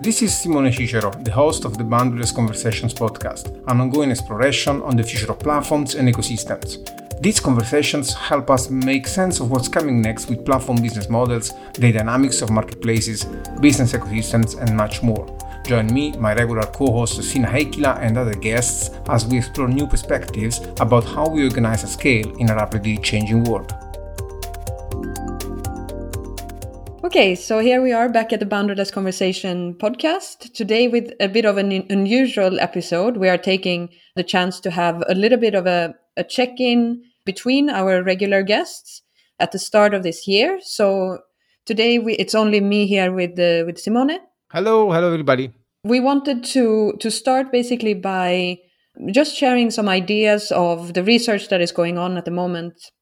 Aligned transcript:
This 0.00 0.22
is 0.22 0.32
Simone 0.32 0.70
Cicero, 0.72 1.10
the 1.10 1.32
host 1.32 1.64
of 1.64 1.76
the 1.76 1.82
Boundaryless 1.82 2.32
Conversations 2.32 2.94
podcast, 2.94 3.48
an 3.66 3.80
ongoing 3.80 4.12
exploration 4.12 4.80
on 4.82 4.96
the 4.96 5.02
future 5.02 5.32
of 5.32 5.40
platforms 5.40 5.96
and 5.96 6.08
ecosystems. 6.08 6.78
These 7.20 7.40
conversations 7.40 8.14
help 8.14 8.48
us 8.48 8.70
make 8.70 9.08
sense 9.08 9.40
of 9.40 9.50
what's 9.50 9.66
coming 9.66 10.00
next 10.00 10.30
with 10.30 10.44
platform 10.44 10.80
business 10.80 11.08
models, 11.08 11.52
the 11.72 11.90
dynamics 11.90 12.42
of 12.42 12.50
marketplaces, 12.50 13.24
business 13.60 13.92
ecosystems, 13.92 14.56
and 14.62 14.76
much 14.76 15.02
more. 15.02 15.26
Join 15.66 15.92
me, 15.92 16.12
my 16.12 16.32
regular 16.32 16.66
co-host 16.66 17.20
Sina 17.24 17.48
Heikkilä, 17.48 17.98
and 18.00 18.16
other 18.16 18.34
guests 18.34 18.92
as 19.08 19.26
we 19.26 19.38
explore 19.38 19.66
new 19.66 19.88
perspectives 19.88 20.60
about 20.78 21.02
how 21.02 21.28
we 21.28 21.42
organize 21.42 21.82
at 21.82 21.90
scale 21.90 22.32
in 22.38 22.50
a 22.50 22.54
rapidly 22.54 22.98
changing 22.98 23.42
world. 23.42 23.74
Okay, 27.18 27.34
so 27.34 27.58
here 27.58 27.82
we 27.82 27.90
are 27.90 28.08
back 28.08 28.32
at 28.32 28.38
the 28.38 28.46
Boundaryless 28.46 28.92
Conversation 28.92 29.74
podcast. 29.74 30.54
Today, 30.54 30.86
with 30.86 31.12
a 31.18 31.26
bit 31.26 31.44
of 31.44 31.56
an 31.56 31.72
unusual 31.90 32.60
episode, 32.60 33.16
we 33.16 33.28
are 33.28 33.36
taking 33.36 33.88
the 34.14 34.22
chance 34.22 34.60
to 34.60 34.70
have 34.70 35.02
a 35.08 35.16
little 35.16 35.36
bit 35.36 35.56
of 35.56 35.66
a, 35.66 35.96
a 36.16 36.22
check 36.22 36.60
in 36.60 37.02
between 37.24 37.70
our 37.70 38.04
regular 38.04 38.44
guests 38.44 39.02
at 39.40 39.50
the 39.50 39.58
start 39.58 39.94
of 39.94 40.04
this 40.04 40.28
year. 40.28 40.60
So 40.62 41.18
today, 41.66 41.98
we, 41.98 42.14
it's 42.14 42.36
only 42.36 42.60
me 42.60 42.86
here 42.86 43.10
with, 43.10 43.32
uh, 43.32 43.66
with 43.66 43.80
Simone. 43.80 44.20
Hello, 44.52 44.92
hello, 44.92 45.08
everybody. 45.08 45.50
We 45.82 45.98
wanted 45.98 46.44
to 46.54 46.92
to 47.00 47.10
start 47.10 47.50
basically 47.50 47.94
by 47.94 48.58
just 49.10 49.34
sharing 49.34 49.72
some 49.72 49.88
ideas 49.88 50.52
of 50.52 50.94
the 50.94 51.02
research 51.02 51.48
that 51.48 51.60
is 51.60 51.72
going 51.72 51.98
on 51.98 52.16
at 52.16 52.26
the 52.26 52.30
moment 52.30 52.92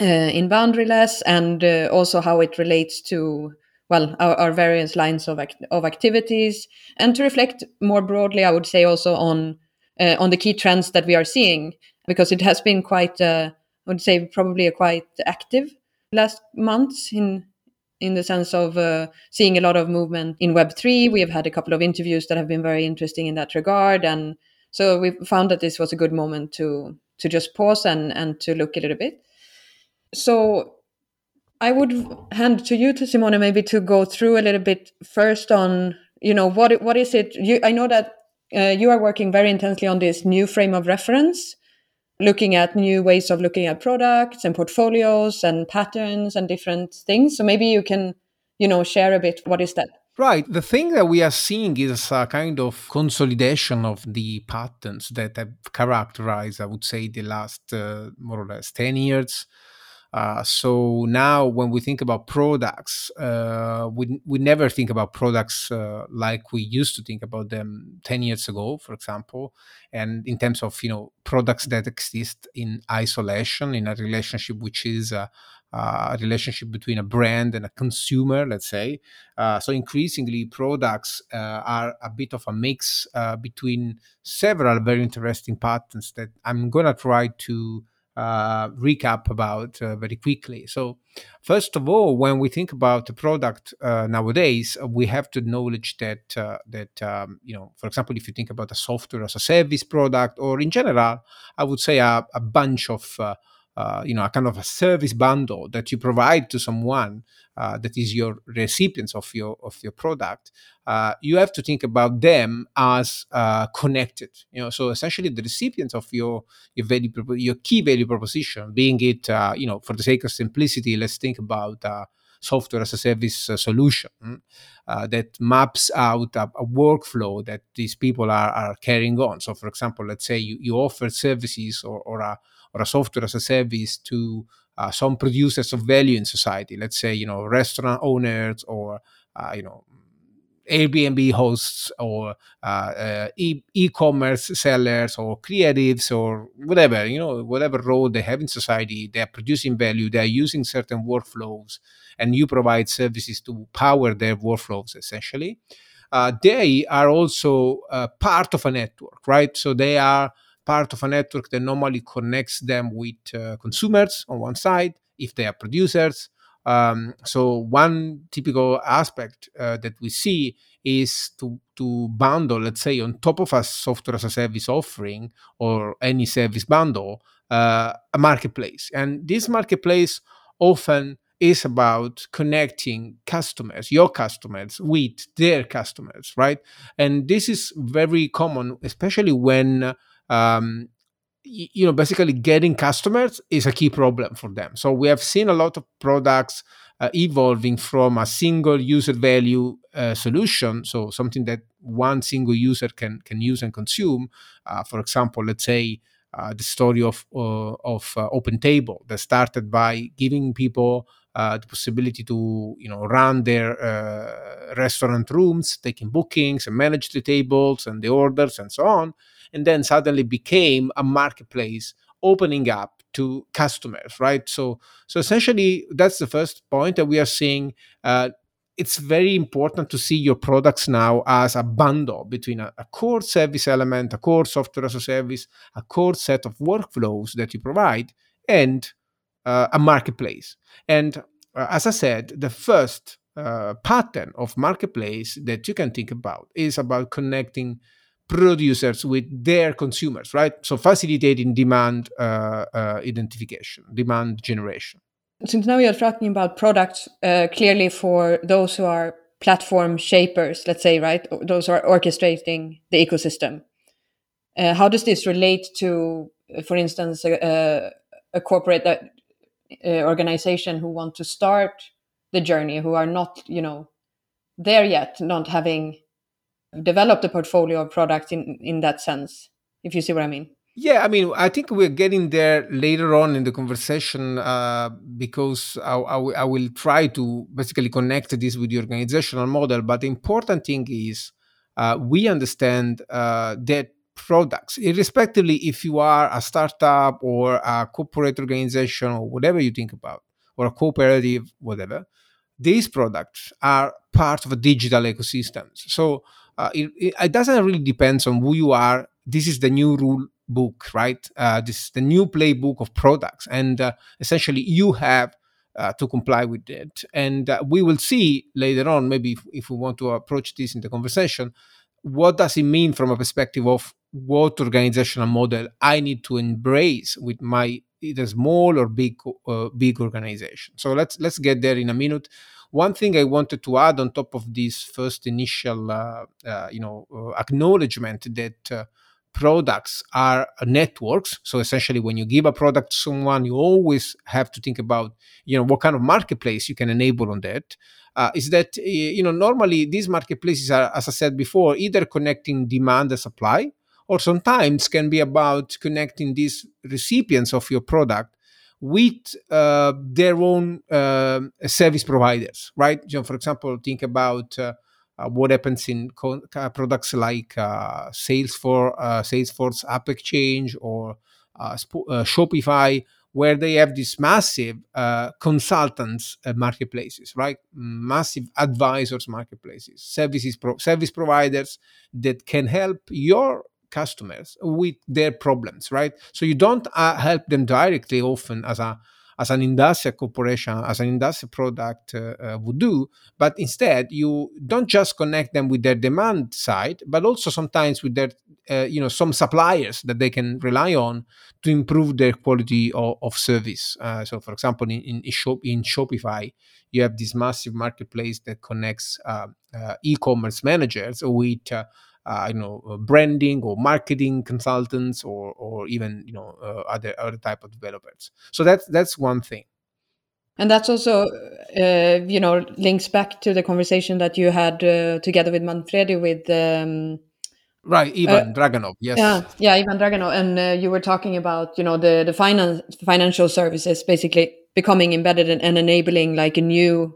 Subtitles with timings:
[0.00, 3.52] in Boundaryless and uh, also how it relates to
[3.88, 8.50] well our, our various lines of act- of activities and to reflect more broadly i
[8.50, 9.58] would say also on
[10.00, 11.72] uh, on the key trends that we are seeing
[12.06, 13.50] because it has been quite uh,
[13.86, 15.70] i would say probably a quite active
[16.12, 17.44] last months in
[18.00, 21.10] in the sense of uh, seeing a lot of movement in Web3.
[21.10, 24.04] We have had a couple of interviews that have been very interesting in that regard.
[24.04, 24.36] And
[24.70, 28.38] so we found that this was a good moment to to just pause and, and
[28.40, 29.25] to look a little bit.
[30.16, 30.76] So
[31.60, 31.92] I would
[32.32, 36.34] hand to you, to Simone, maybe to go through a little bit first on, you
[36.34, 37.34] know, what what is it?
[37.34, 38.14] You, I know that
[38.56, 41.56] uh, you are working very intensely on this new frame of reference
[42.20, 47.36] looking at new ways of looking at products and portfolios and patterns and different things.
[47.36, 48.14] So maybe you can,
[48.58, 49.42] you know, share a bit.
[49.44, 49.88] What is that?
[50.18, 50.50] Right.
[50.50, 55.36] The thing that we are seeing is a kind of consolidation of the patterns that
[55.36, 59.46] have characterized, I would say, the last uh, more or less 10 years
[60.16, 65.70] uh, so now, when we think about products, uh, we we never think about products
[65.70, 69.52] uh, like we used to think about them ten years ago, for example.
[69.92, 74.86] And in terms of you know products that exist in isolation in a relationship which
[74.86, 75.30] is a,
[75.74, 79.00] a relationship between a brand and a consumer, let's say.
[79.36, 83.06] Uh, so increasingly, products uh, are a bit of a mix
[83.42, 87.84] between several very interesting patterns that I'm gonna try to
[88.16, 90.66] uh, recap about uh, very quickly.
[90.66, 90.98] So,
[91.42, 95.38] first of all, when we think about the product uh, nowadays, uh, we have to
[95.40, 99.22] acknowledge that uh, that um, you know, for example, if you think about a software
[99.24, 101.22] as a service product, or in general,
[101.58, 103.18] I would say a, a bunch of
[103.76, 107.22] uh, you know, a kind of a service bundle that you provide to someone
[107.56, 110.50] uh, that is your recipients of your of your product,
[110.86, 114.30] uh, you have to think about them as uh, connected.
[114.50, 116.44] You know, so essentially the recipients of your
[116.74, 120.32] your value your key value proposition, being it uh, you know, for the sake of
[120.32, 121.84] simplicity, let's think about
[122.40, 124.40] software as a service uh, solution mm,
[124.86, 129.40] uh, that maps out a, a, workflow that these people are, are carrying on.
[129.40, 132.38] So, for example, let's say you, you offer services or, or a
[132.76, 134.46] or a software as a service to
[134.78, 136.76] uh, some producers of value in society.
[136.76, 139.00] Let's say you know restaurant owners or
[139.36, 139.84] uh, you know
[140.70, 147.78] Airbnb hosts or uh, uh, e- e-commerce sellers or creatives or whatever you know whatever
[147.78, 149.08] role they have in society.
[149.12, 150.10] They are producing value.
[150.10, 151.78] They are using certain workflows,
[152.18, 155.58] and you provide services to power their workflows essentially.
[156.12, 159.56] Uh, they are also uh, part of a network, right?
[159.56, 160.32] So they are
[160.66, 165.34] part of a network that normally connects them with uh, consumers on one side, if
[165.34, 166.28] they are producers.
[166.66, 172.98] Um, so one typical aspect uh, that we see is to to bundle, let's say,
[173.00, 178.18] on top of a software as a service offering or any service bundle, uh, a
[178.18, 180.20] marketplace, and this marketplace
[180.58, 186.58] often is about connecting customers, your customers, with their customers, right?
[186.96, 189.94] And this is very common, especially when
[190.28, 190.88] um,
[191.44, 194.76] you know basically getting customers is a key problem for them.
[194.76, 196.64] So we have seen a lot of products
[197.00, 202.88] uh, evolving from a single user value uh, solution so something that one single user
[202.88, 204.28] can can use and consume.
[204.64, 206.00] Uh, for example let's say
[206.34, 211.66] uh, the story of uh, of uh, OpenTable that started by giving people uh, the
[211.66, 217.86] possibility to you know run their uh, restaurant rooms, taking bookings and manage the tables
[217.86, 219.14] and the orders and so on,
[219.52, 224.48] and then suddenly became a marketplace opening up to customers, right?
[224.48, 227.74] So so essentially that's the first point that we are seeing.
[228.04, 228.30] Uh,
[228.76, 233.22] it's very important to see your products now as a bundle between a, a, core
[233.22, 237.60] service element, a core software as a service, a core set of workflows that you
[237.60, 238.12] provide,
[238.46, 238.92] and
[239.46, 240.56] uh, a marketplace.
[240.86, 241.16] And
[241.54, 246.48] uh, as I said, the first uh, pattern of marketplace that you can think about
[246.54, 247.80] is about connecting
[248.28, 250.52] producers with their consumers, right?
[250.62, 255.00] So facilitating demand uh, uh, identification, demand generation.
[255.44, 260.82] Since now you're talking about products, uh, clearly for those who are platform shapers, let's
[260.82, 261.26] say, right?
[261.42, 263.62] Those who are orchestrating the ecosystem.
[264.56, 266.30] Uh, how does this relate to,
[266.66, 267.92] for instance, a,
[268.32, 271.82] a corporate uh, organization who want to start
[272.32, 273.90] the journey, who are not, you know,
[274.56, 275.98] there yet, not having
[276.82, 279.50] developed a portfolio of products in in that sense?
[279.82, 280.50] If you see what I mean.
[280.78, 285.78] Yeah, I mean, I think we're getting there later on in the conversation uh, because
[285.82, 289.80] I, I, I, will try to basically connect this with the organizational model.
[289.80, 291.32] But the important thing is
[291.78, 298.38] uh, we understand uh, that products, irrespectively if you are a startup or a corporate
[298.38, 300.22] organization or whatever you think about,
[300.58, 302.04] or a cooperative, whatever,
[302.58, 305.68] these products are part of a digital ecosystem.
[305.74, 306.22] So
[306.58, 309.08] uh, it, it, doesn't really depend on who you are.
[309.26, 311.28] This is the new rule book, right?
[311.36, 315.34] Uh, this is the new playbook of products, and uh, essentially you have
[315.76, 317.04] uh, to comply with it.
[317.12, 320.74] And uh, we will see later on, maybe if, if, we want to approach this
[320.74, 321.52] in the conversation,
[322.02, 327.16] what does it mean from a perspective of what organizational model I need to embrace
[327.18, 329.16] with my either small or big
[329.46, 330.74] uh, big organization.
[330.76, 332.28] So let's let's get there in a minute.
[332.70, 336.80] One thing I wanted to add on top of this first initial, uh, uh, you
[336.80, 338.86] know, uh, acknowledgement that
[339.32, 341.38] products are networks.
[341.42, 345.12] So essentially, when you give a product to someone, you always have to think about,
[345.44, 347.76] you know, what kind of marketplace you can enable on that.
[348.16, 352.66] Uh, is that you know normally these marketplaces are, as I said before, either connecting
[352.66, 353.72] demand and supply,
[354.08, 358.35] or sometimes can be about connecting these recipients of your product
[358.80, 363.00] with uh, their own uh, service providers, right?
[363.12, 364.74] Know, for example, think about uh,
[365.18, 368.94] uh what happens in co- uh, products like uh, Salesforce,
[369.24, 371.16] Salesforce AppExchange, or
[371.80, 373.02] Sp- Shopify,
[373.32, 374.76] where they have these massive
[375.40, 377.56] consultants marketplaces, right?
[377.72, 381.78] Massive advisors marketplaces, services pro- service providers
[382.12, 386.12] that can help your customers with their problems, right?
[386.32, 388.98] So you don't uh, help them directly often as a
[389.38, 394.50] as an industrial corporation, as an industrial product uh, uh, would do, but instead you
[394.66, 398.30] don't just connect them with their demand side, but also sometimes with their,
[398.70, 401.26] uh, you know, some suppliers that they can rely on
[401.62, 403.96] to improve their quality of, of service.
[404.00, 406.52] Uh, so, for example, in in, Shop, in Shopify,
[406.90, 411.84] you have this massive marketplace that connects uh, uh, e-commerce managers with uh,
[412.48, 417.36] you know uh, branding or marketing consultants or or even you know uh, other other
[417.36, 418.30] type of developers.
[418.52, 419.64] So that's that's one thing.
[420.58, 421.26] And that's also
[421.78, 426.16] uh, you know links back to the conversation that you had uh, together with manfredi
[426.16, 427.18] with um,
[427.84, 429.16] right ivan draganov yes.
[429.16, 433.48] yeah yeah ivan draganov and you were talking about you know the the finance financial
[433.48, 437.14] services basically becoming embedded and, and enabling like a new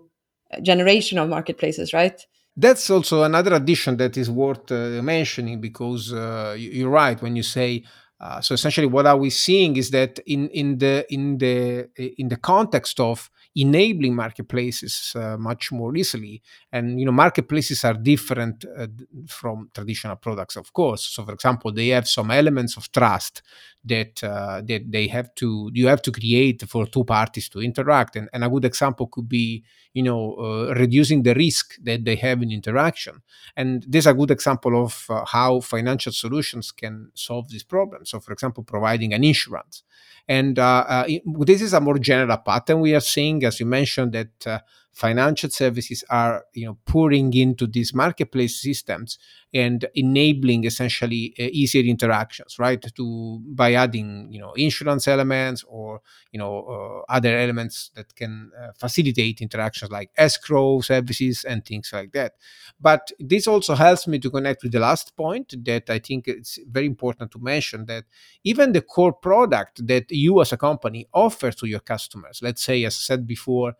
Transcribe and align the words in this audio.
generation 0.62 1.18
of 1.18 1.28
marketplaces 1.28 1.92
right 1.92 2.26
that's 2.56 2.90
also 2.90 3.22
another 3.22 3.54
addition 3.54 3.96
that 3.96 4.16
is 4.16 4.30
worth 4.30 4.70
uh, 4.72 5.00
mentioning 5.02 5.60
because 5.60 6.12
uh, 6.12 6.54
you're 6.58 6.90
right 6.90 7.20
when 7.22 7.36
you 7.36 7.42
say 7.42 7.82
uh, 8.20 8.40
so 8.40 8.52
essentially 8.52 8.86
what 8.86 9.06
are 9.06 9.16
we 9.16 9.30
seeing 9.30 9.76
is 9.76 9.90
that 9.90 10.18
in 10.26 10.48
in 10.50 10.76
the 10.78 11.06
in 11.08 11.38
the 11.38 11.88
in 12.18 12.28
the 12.28 12.36
context 12.36 13.00
of 13.00 13.30
enabling 13.56 14.14
marketplaces 14.14 15.12
uh, 15.16 15.36
much 15.36 15.72
more 15.72 15.96
easily. 15.96 16.42
And 16.72 17.00
you 17.00 17.06
know 17.06 17.12
marketplaces 17.12 17.84
are 17.84 17.94
different 17.94 18.64
uh, 18.78 18.86
from 19.26 19.70
traditional 19.74 20.16
products 20.16 20.56
of 20.56 20.72
course. 20.72 21.02
So 21.06 21.24
for 21.24 21.32
example 21.32 21.72
they 21.72 21.88
have 21.88 22.06
some 22.06 22.30
elements 22.30 22.76
of 22.76 22.92
trust 22.92 23.42
that 23.84 24.22
uh, 24.22 24.60
that 24.62 24.90
they 24.90 25.06
have 25.08 25.34
to 25.36 25.70
you 25.72 25.86
have 25.86 26.02
to 26.02 26.12
create 26.12 26.62
for 26.68 26.86
two 26.86 27.04
parties 27.04 27.48
to 27.48 27.60
interact. 27.60 28.16
And, 28.16 28.28
and 28.32 28.44
a 28.44 28.48
good 28.48 28.64
example 28.64 29.06
could 29.06 29.28
be 29.28 29.64
you 29.92 30.02
know 30.02 30.34
uh, 30.34 30.74
reducing 30.74 31.22
the 31.22 31.34
risk 31.34 31.76
that 31.82 32.04
they 32.04 32.16
have 32.16 32.42
in 32.42 32.50
interaction. 32.50 33.22
And 33.56 33.84
this 33.88 34.04
is 34.04 34.06
a 34.06 34.14
good 34.14 34.30
example 34.30 34.84
of 34.84 35.06
uh, 35.08 35.24
how 35.24 35.60
financial 35.60 36.12
solutions 36.12 36.72
can 36.72 37.10
solve 37.14 37.48
this 37.48 37.62
problem. 37.62 38.04
So 38.04 38.20
for 38.20 38.32
example 38.32 38.64
providing 38.64 39.14
an 39.14 39.24
insurance. 39.24 39.82
And 40.28 40.58
uh, 40.58 40.84
uh, 40.86 41.04
this 41.44 41.60
is 41.60 41.72
a 41.72 41.80
more 41.80 41.98
general 41.98 42.36
pattern 42.36 42.80
we 42.80 42.94
are 42.94 43.00
seeing, 43.00 43.42
as 43.44 43.58
you 43.58 43.66
mentioned, 43.66 44.12
that 44.12 44.46
uh, 44.46 44.60
financial 44.92 45.48
services 45.50 46.04
are 46.10 46.44
you 46.52 46.66
know 46.66 46.76
pouring 46.84 47.32
into 47.34 47.66
these 47.66 47.94
marketplace 47.94 48.60
systems 48.60 49.18
and 49.54 49.86
enabling 49.94 50.64
essentially 50.64 51.34
uh, 51.38 51.44
easier 51.52 51.82
interactions 51.82 52.58
right? 52.58 52.84
To 52.96 53.40
by 53.46 53.74
adding 53.74 54.28
you 54.30 54.40
know 54.40 54.52
insurance 54.54 55.08
elements 55.08 55.64
or 55.68 56.02
you 56.32 56.38
know 56.38 57.04
uh, 57.08 57.12
other 57.12 57.36
elements 57.36 57.90
that 57.94 58.14
can 58.14 58.50
uh, 58.60 58.72
facilitate 58.78 59.40
interactions 59.40 59.90
like 59.90 60.10
escrow 60.16 60.80
services 60.80 61.44
and 61.44 61.64
things 61.64 61.90
like 61.92 62.12
that. 62.12 62.32
But 62.80 63.10
this 63.18 63.46
also 63.46 63.74
helps 63.74 64.06
me 64.06 64.18
to 64.18 64.30
connect 64.30 64.62
with 64.62 64.72
the 64.72 64.80
last 64.80 65.16
point 65.16 65.54
that 65.64 65.88
i 65.90 65.98
think 65.98 66.26
it's 66.28 66.58
very 66.68 66.86
important 66.86 67.30
to 67.30 67.38
mention 67.38 67.86
that 67.86 68.04
even 68.44 68.72
the 68.72 68.80
core 68.80 69.12
product 69.12 69.86
that 69.86 70.10
you 70.10 70.40
as 70.40 70.52
a 70.52 70.56
company 70.56 71.06
offer 71.12 71.50
to 71.50 71.66
your 71.66 71.80
customers 71.80 72.40
let's 72.42 72.62
say 72.62 72.84
as 72.84 72.94
i 72.94 73.02
said 73.08 73.26
before 73.26 73.74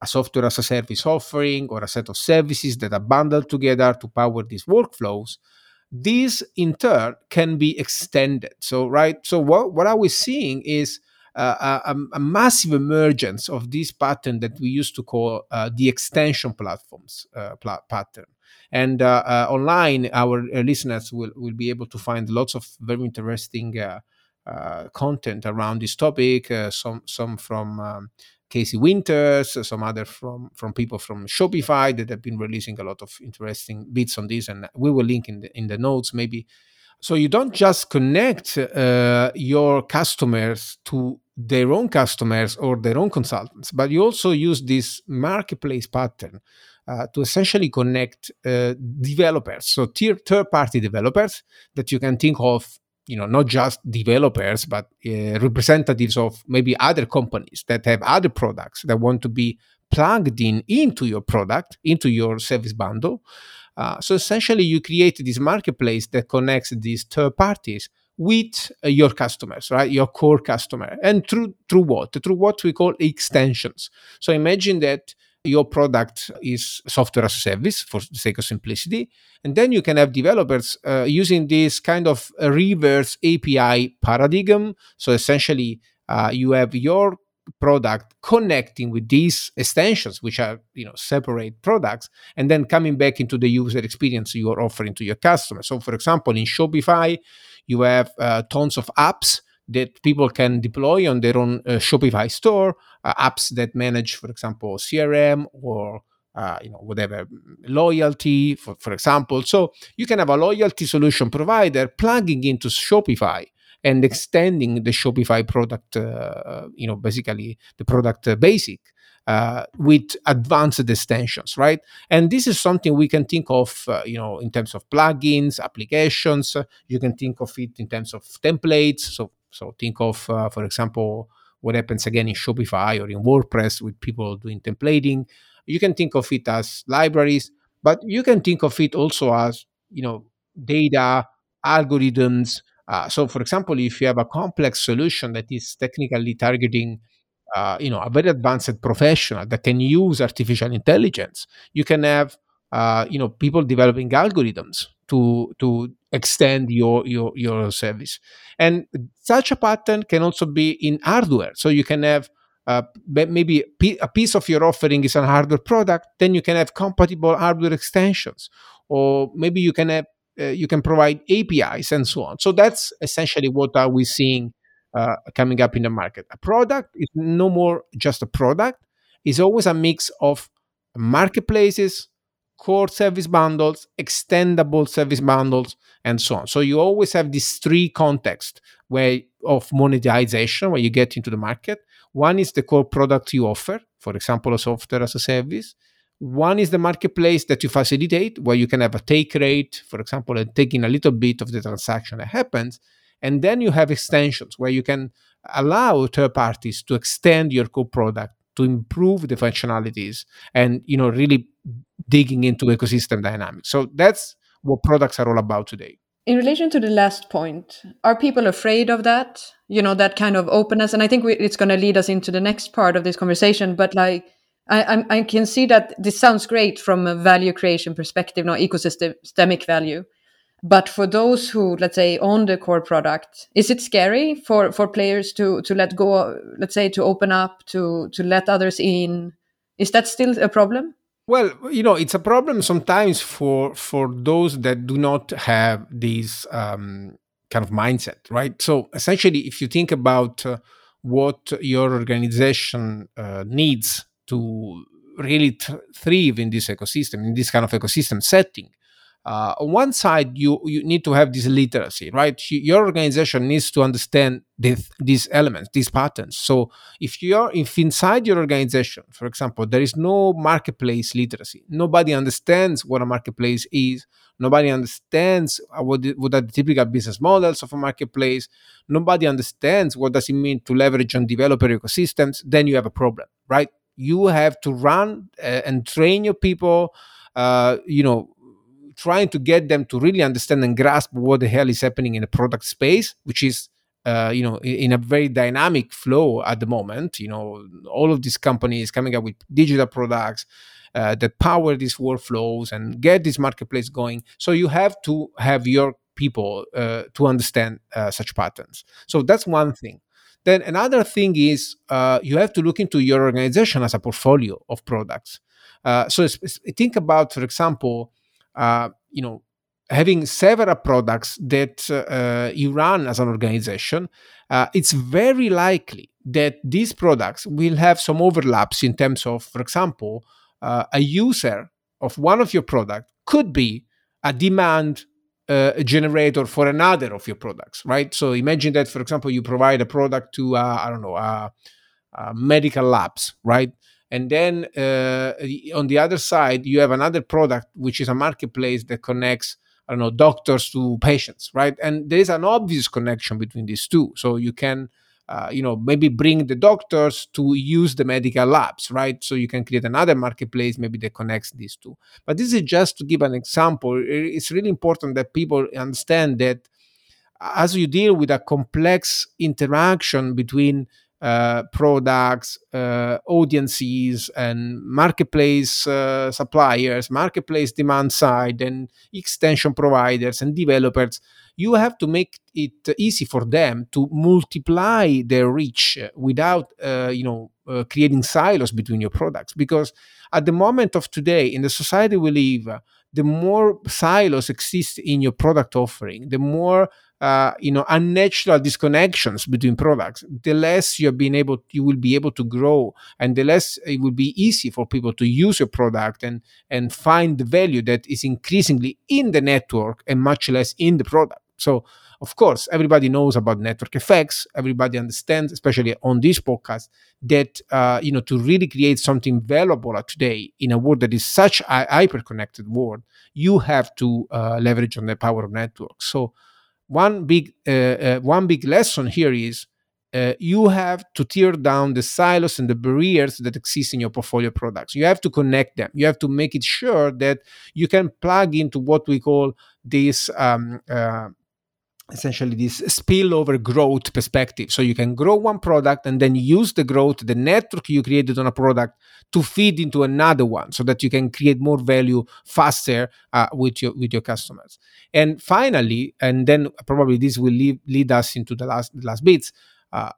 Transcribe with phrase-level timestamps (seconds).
[0.00, 3.94] a software as a service offering or a set of services that are bundled together
[4.00, 5.38] to power these workflows
[5.90, 8.54] these in turn can be extended.
[8.60, 11.00] So right so what, what are we seeing is
[11.34, 15.88] uh, a, a, massive emergence of this pattern that we used to call uh, the
[15.88, 17.54] extension platforms uh,
[17.88, 18.24] pattern.
[18.72, 22.68] And uh, uh, online our uh, listeners will, will be able to find lots of
[22.80, 23.74] very interesting
[24.94, 28.10] content around this topic some some from um,
[28.48, 33.02] Casey Winters, some other from from people from Shopify that have been releasing a lot
[33.02, 36.46] of interesting bits on this, and we will link in the in the notes maybe.
[37.00, 43.10] So you don't just connect uh, your customers to their own customers or their own
[43.10, 46.40] consultants, but you also use this marketplace pattern
[46.88, 51.44] uh, to essentially connect uh, developers, so tier third party developers
[51.76, 52.66] that you can think of,
[53.08, 58.28] you know, not just developers, but uh, representatives of maybe other companies that have other
[58.28, 59.58] products that want to be
[59.90, 63.22] plugged in into your product, into your service bundle.
[63.76, 67.88] Uh, so essentially, you create this marketplace that connects these third parties
[68.18, 69.90] with uh, your customers, right?
[69.90, 72.12] Your core customer, and through through what?
[72.12, 73.90] Through what we call extensions.
[74.20, 75.14] So imagine that
[75.48, 79.08] your product is software as a service for the sake of simplicity.
[79.44, 84.74] And then you can have developers uh, using this kind of reverse API paradigm.
[84.96, 87.16] So essentially, uh, you have your
[87.60, 93.20] product connecting with these extensions which are you know separate products and then coming back
[93.20, 97.16] into the user experience you are offering to your customer so for example in shopify
[97.66, 102.30] you have uh, tons of apps that people can deploy on their own uh, Shopify
[102.30, 106.02] store, uh, apps that manage, for example, CRM or
[106.34, 107.26] uh, you know whatever
[107.66, 109.42] loyalty, for, for example.
[109.42, 113.46] So you can have a loyalty solution provider plugging into Shopify
[113.84, 118.80] and extending the Shopify product, uh, you know, basically the product uh, basic.
[119.26, 121.80] Uh, with advanced extensions, right?
[122.08, 125.60] And this is something we can think of, uh, you know, in terms of plugins,
[125.60, 126.56] applications.
[126.86, 129.00] you can think of it in terms of templates.
[129.00, 131.28] So so think of, uh, for example,
[131.60, 135.26] what happens again in Shopify or in WordPress with people doing templating.
[135.66, 137.50] You can think of it as libraries,
[137.82, 140.24] but you can think of it also as you know
[140.64, 141.26] data
[141.64, 142.62] algorithms.
[142.86, 147.00] Uh, so, for example, if you have a complex solution that is technically targeting
[147.54, 152.36] uh, you know a very advanced professional that can use artificial intelligence, you can have
[152.72, 158.18] uh, you know people developing algorithms to to extend your your your service.
[158.58, 158.86] And
[159.20, 161.52] such a pattern can also be in hardware.
[161.54, 162.30] So you can have
[162.66, 163.64] uh, maybe
[164.00, 167.72] a piece of your offering is a hardware product then you can have compatible hardware
[167.72, 168.50] extensions.
[168.88, 170.06] Or maybe you can have
[170.40, 172.38] uh, you can provide apis and so on.
[172.38, 174.52] So that's essentially what are we seeing
[174.94, 176.26] uh, coming up in the market.
[176.30, 178.82] A product is no more just a product.
[179.24, 180.48] It's always a mix of
[180.96, 182.08] marketplaces
[182.58, 186.46] core service bundles, extendable service bundles, and so on.
[186.46, 191.36] So you always have these three contexts where of monetization where you get into the
[191.36, 191.78] market.
[192.12, 195.74] One is the core product you offer, for example, a software as a service.
[196.18, 200.00] One is the marketplace that you facilitate, where you can have a take rate, for
[200.00, 202.80] example, and taking a little bit of the transaction that happens.
[203.22, 205.12] And then you have extensions where you can
[205.54, 211.08] allow third parties to extend your core product to improve the functionalities and you know
[211.08, 211.46] really
[212.08, 213.70] digging into ecosystem dynamics.
[213.70, 215.98] So that's what products are all about today.
[216.26, 219.40] In relation to the last point, are people afraid of that?
[219.68, 220.92] You know, that kind of openness?
[220.92, 223.16] And I think we, it's going to lead us into the next part of this
[223.16, 223.76] conversation.
[223.76, 224.26] But like,
[224.68, 229.64] I, I, can see that this sounds great from a value creation perspective, not ecosystemic
[229.64, 230.04] value.
[230.62, 234.88] But for those who, let's say, own the core product, is it scary for, for
[234.88, 236.36] players to to let go?
[236.58, 239.34] Let's say to open up to to let others in.
[239.78, 240.94] Is that still a problem?
[241.28, 246.46] Well, you know, it's a problem sometimes for for those that do not have this
[246.50, 247.18] um,
[247.50, 248.60] kind of mindset, right?
[248.60, 250.58] So essentially, if you think about uh,
[251.02, 254.84] what your organization uh, needs to
[255.18, 258.70] really th- thrive in this ecosystem, in this kind of ecosystem setting,
[259.28, 262.40] uh, on one side you you need to have this literacy right?
[262.50, 266.38] Your organization needs to understand this, these elements these patterns.
[266.38, 272.14] So if you're if inside your organization for example there is no marketplace literacy nobody
[272.14, 274.06] understands what a marketplace is
[274.38, 278.48] nobody understands what, what are the typical business models of a marketplace
[278.88, 282.90] nobody understands what does it mean to leverage on developer ecosystems then you have a
[283.02, 283.68] problem right?
[284.00, 286.94] You have to run uh, and train your people
[287.36, 288.30] uh, you know
[288.98, 292.20] trying to get them to really understand and grasp what the hell is happening in
[292.20, 293.68] the product space, which is
[294.04, 297.18] uh, you know in a very dynamic flow at the moment.
[297.18, 300.44] You know, all of these companies coming up with digital products.
[300.94, 304.24] Uh, that power these workflows and get this marketplace going.
[304.38, 308.84] So you have to have your people uh, to understand uh, such patterns.
[309.06, 310.00] So that's one thing.
[310.44, 314.58] Then another thing is uh, you have to look into your organization as a portfolio
[314.70, 315.40] of products.
[315.84, 316.26] Uh, so
[316.74, 318.12] think about, for example,
[319.10, 319.42] you know,
[319.90, 324.08] having several products that uh, you run as an organization,
[324.50, 329.60] uh, it's very likely that these products will have some overlaps in terms of, for
[329.60, 330.24] example,
[330.60, 333.84] uh, a user of one of your product could be
[334.22, 335.04] a demand
[335.48, 338.12] uh, generator for another of your products, right?
[338.12, 341.48] So imagine that, for example, you provide a product to, uh, I don't know, uh,
[342.16, 343.70] uh medical labs, right?
[344.10, 345.34] And then uh,
[345.74, 349.92] on the other side, you have another product, which is a marketplace that connects, I
[349.92, 351.76] don't know, doctors to patients, right?
[351.82, 354.12] And there is an obvious connection between these two.
[354.16, 354.88] So you can
[355.28, 359.46] uh, you know maybe bring the doctors to use the medical labs right so you
[359.46, 363.20] can create another marketplace maybe that connects these two but this is just to give
[363.20, 366.66] an example it's really important that people understand that
[367.40, 370.86] as you deal with a complex interaction between
[371.20, 380.54] uh, products, uh, audiences, and marketplace uh, suppliers, marketplace demand side, and extension providers and
[380.54, 381.20] developers,
[381.56, 387.24] you have to make it easy for them to multiply their reach without, uh, you
[387.24, 389.52] know, uh, creating silos between your products.
[389.54, 389.92] Because
[390.32, 392.80] at the moment of today, in the society we live,
[393.12, 396.88] the more silos exist in your product offering, the more
[397.20, 402.14] uh, you know unnatural disconnections between products the less you're being able you will be
[402.14, 405.66] able to grow and the less it will be easy for people to use your
[405.66, 410.74] product and and find the value that is increasingly in the network and much less
[410.78, 411.40] in the product.
[411.56, 411.84] So
[412.20, 416.88] of course everybody knows about network effects everybody understands especially on this podcast
[417.22, 421.24] that uh, you know to really create something valuable today in a world that is
[421.24, 423.02] such a hyper connected world
[423.34, 426.32] you have to uh, leverage on the power of networks so
[426.88, 429.66] one big uh, uh, one big lesson here is
[430.14, 434.08] uh, you have to tear down the silos and the barriers that exist in your
[434.08, 434.94] portfolio products.
[434.94, 435.90] You have to connect them.
[435.92, 437.40] You have to make it sure that
[437.74, 439.52] you can plug into what we call
[439.84, 441.28] this um, uh,
[442.10, 444.70] essentially this spillover growth perspective.
[444.70, 448.38] So you can grow one product and then use the growth, the network you created
[448.38, 448.98] on a product
[449.32, 453.82] to feed into another one so that you can create more value faster uh, with
[453.82, 454.78] your with your customers.
[455.12, 459.22] And finally, and then probably this will lead, lead us into the last the last
[459.22, 459.52] bits.
[459.92, 460.12] Uh,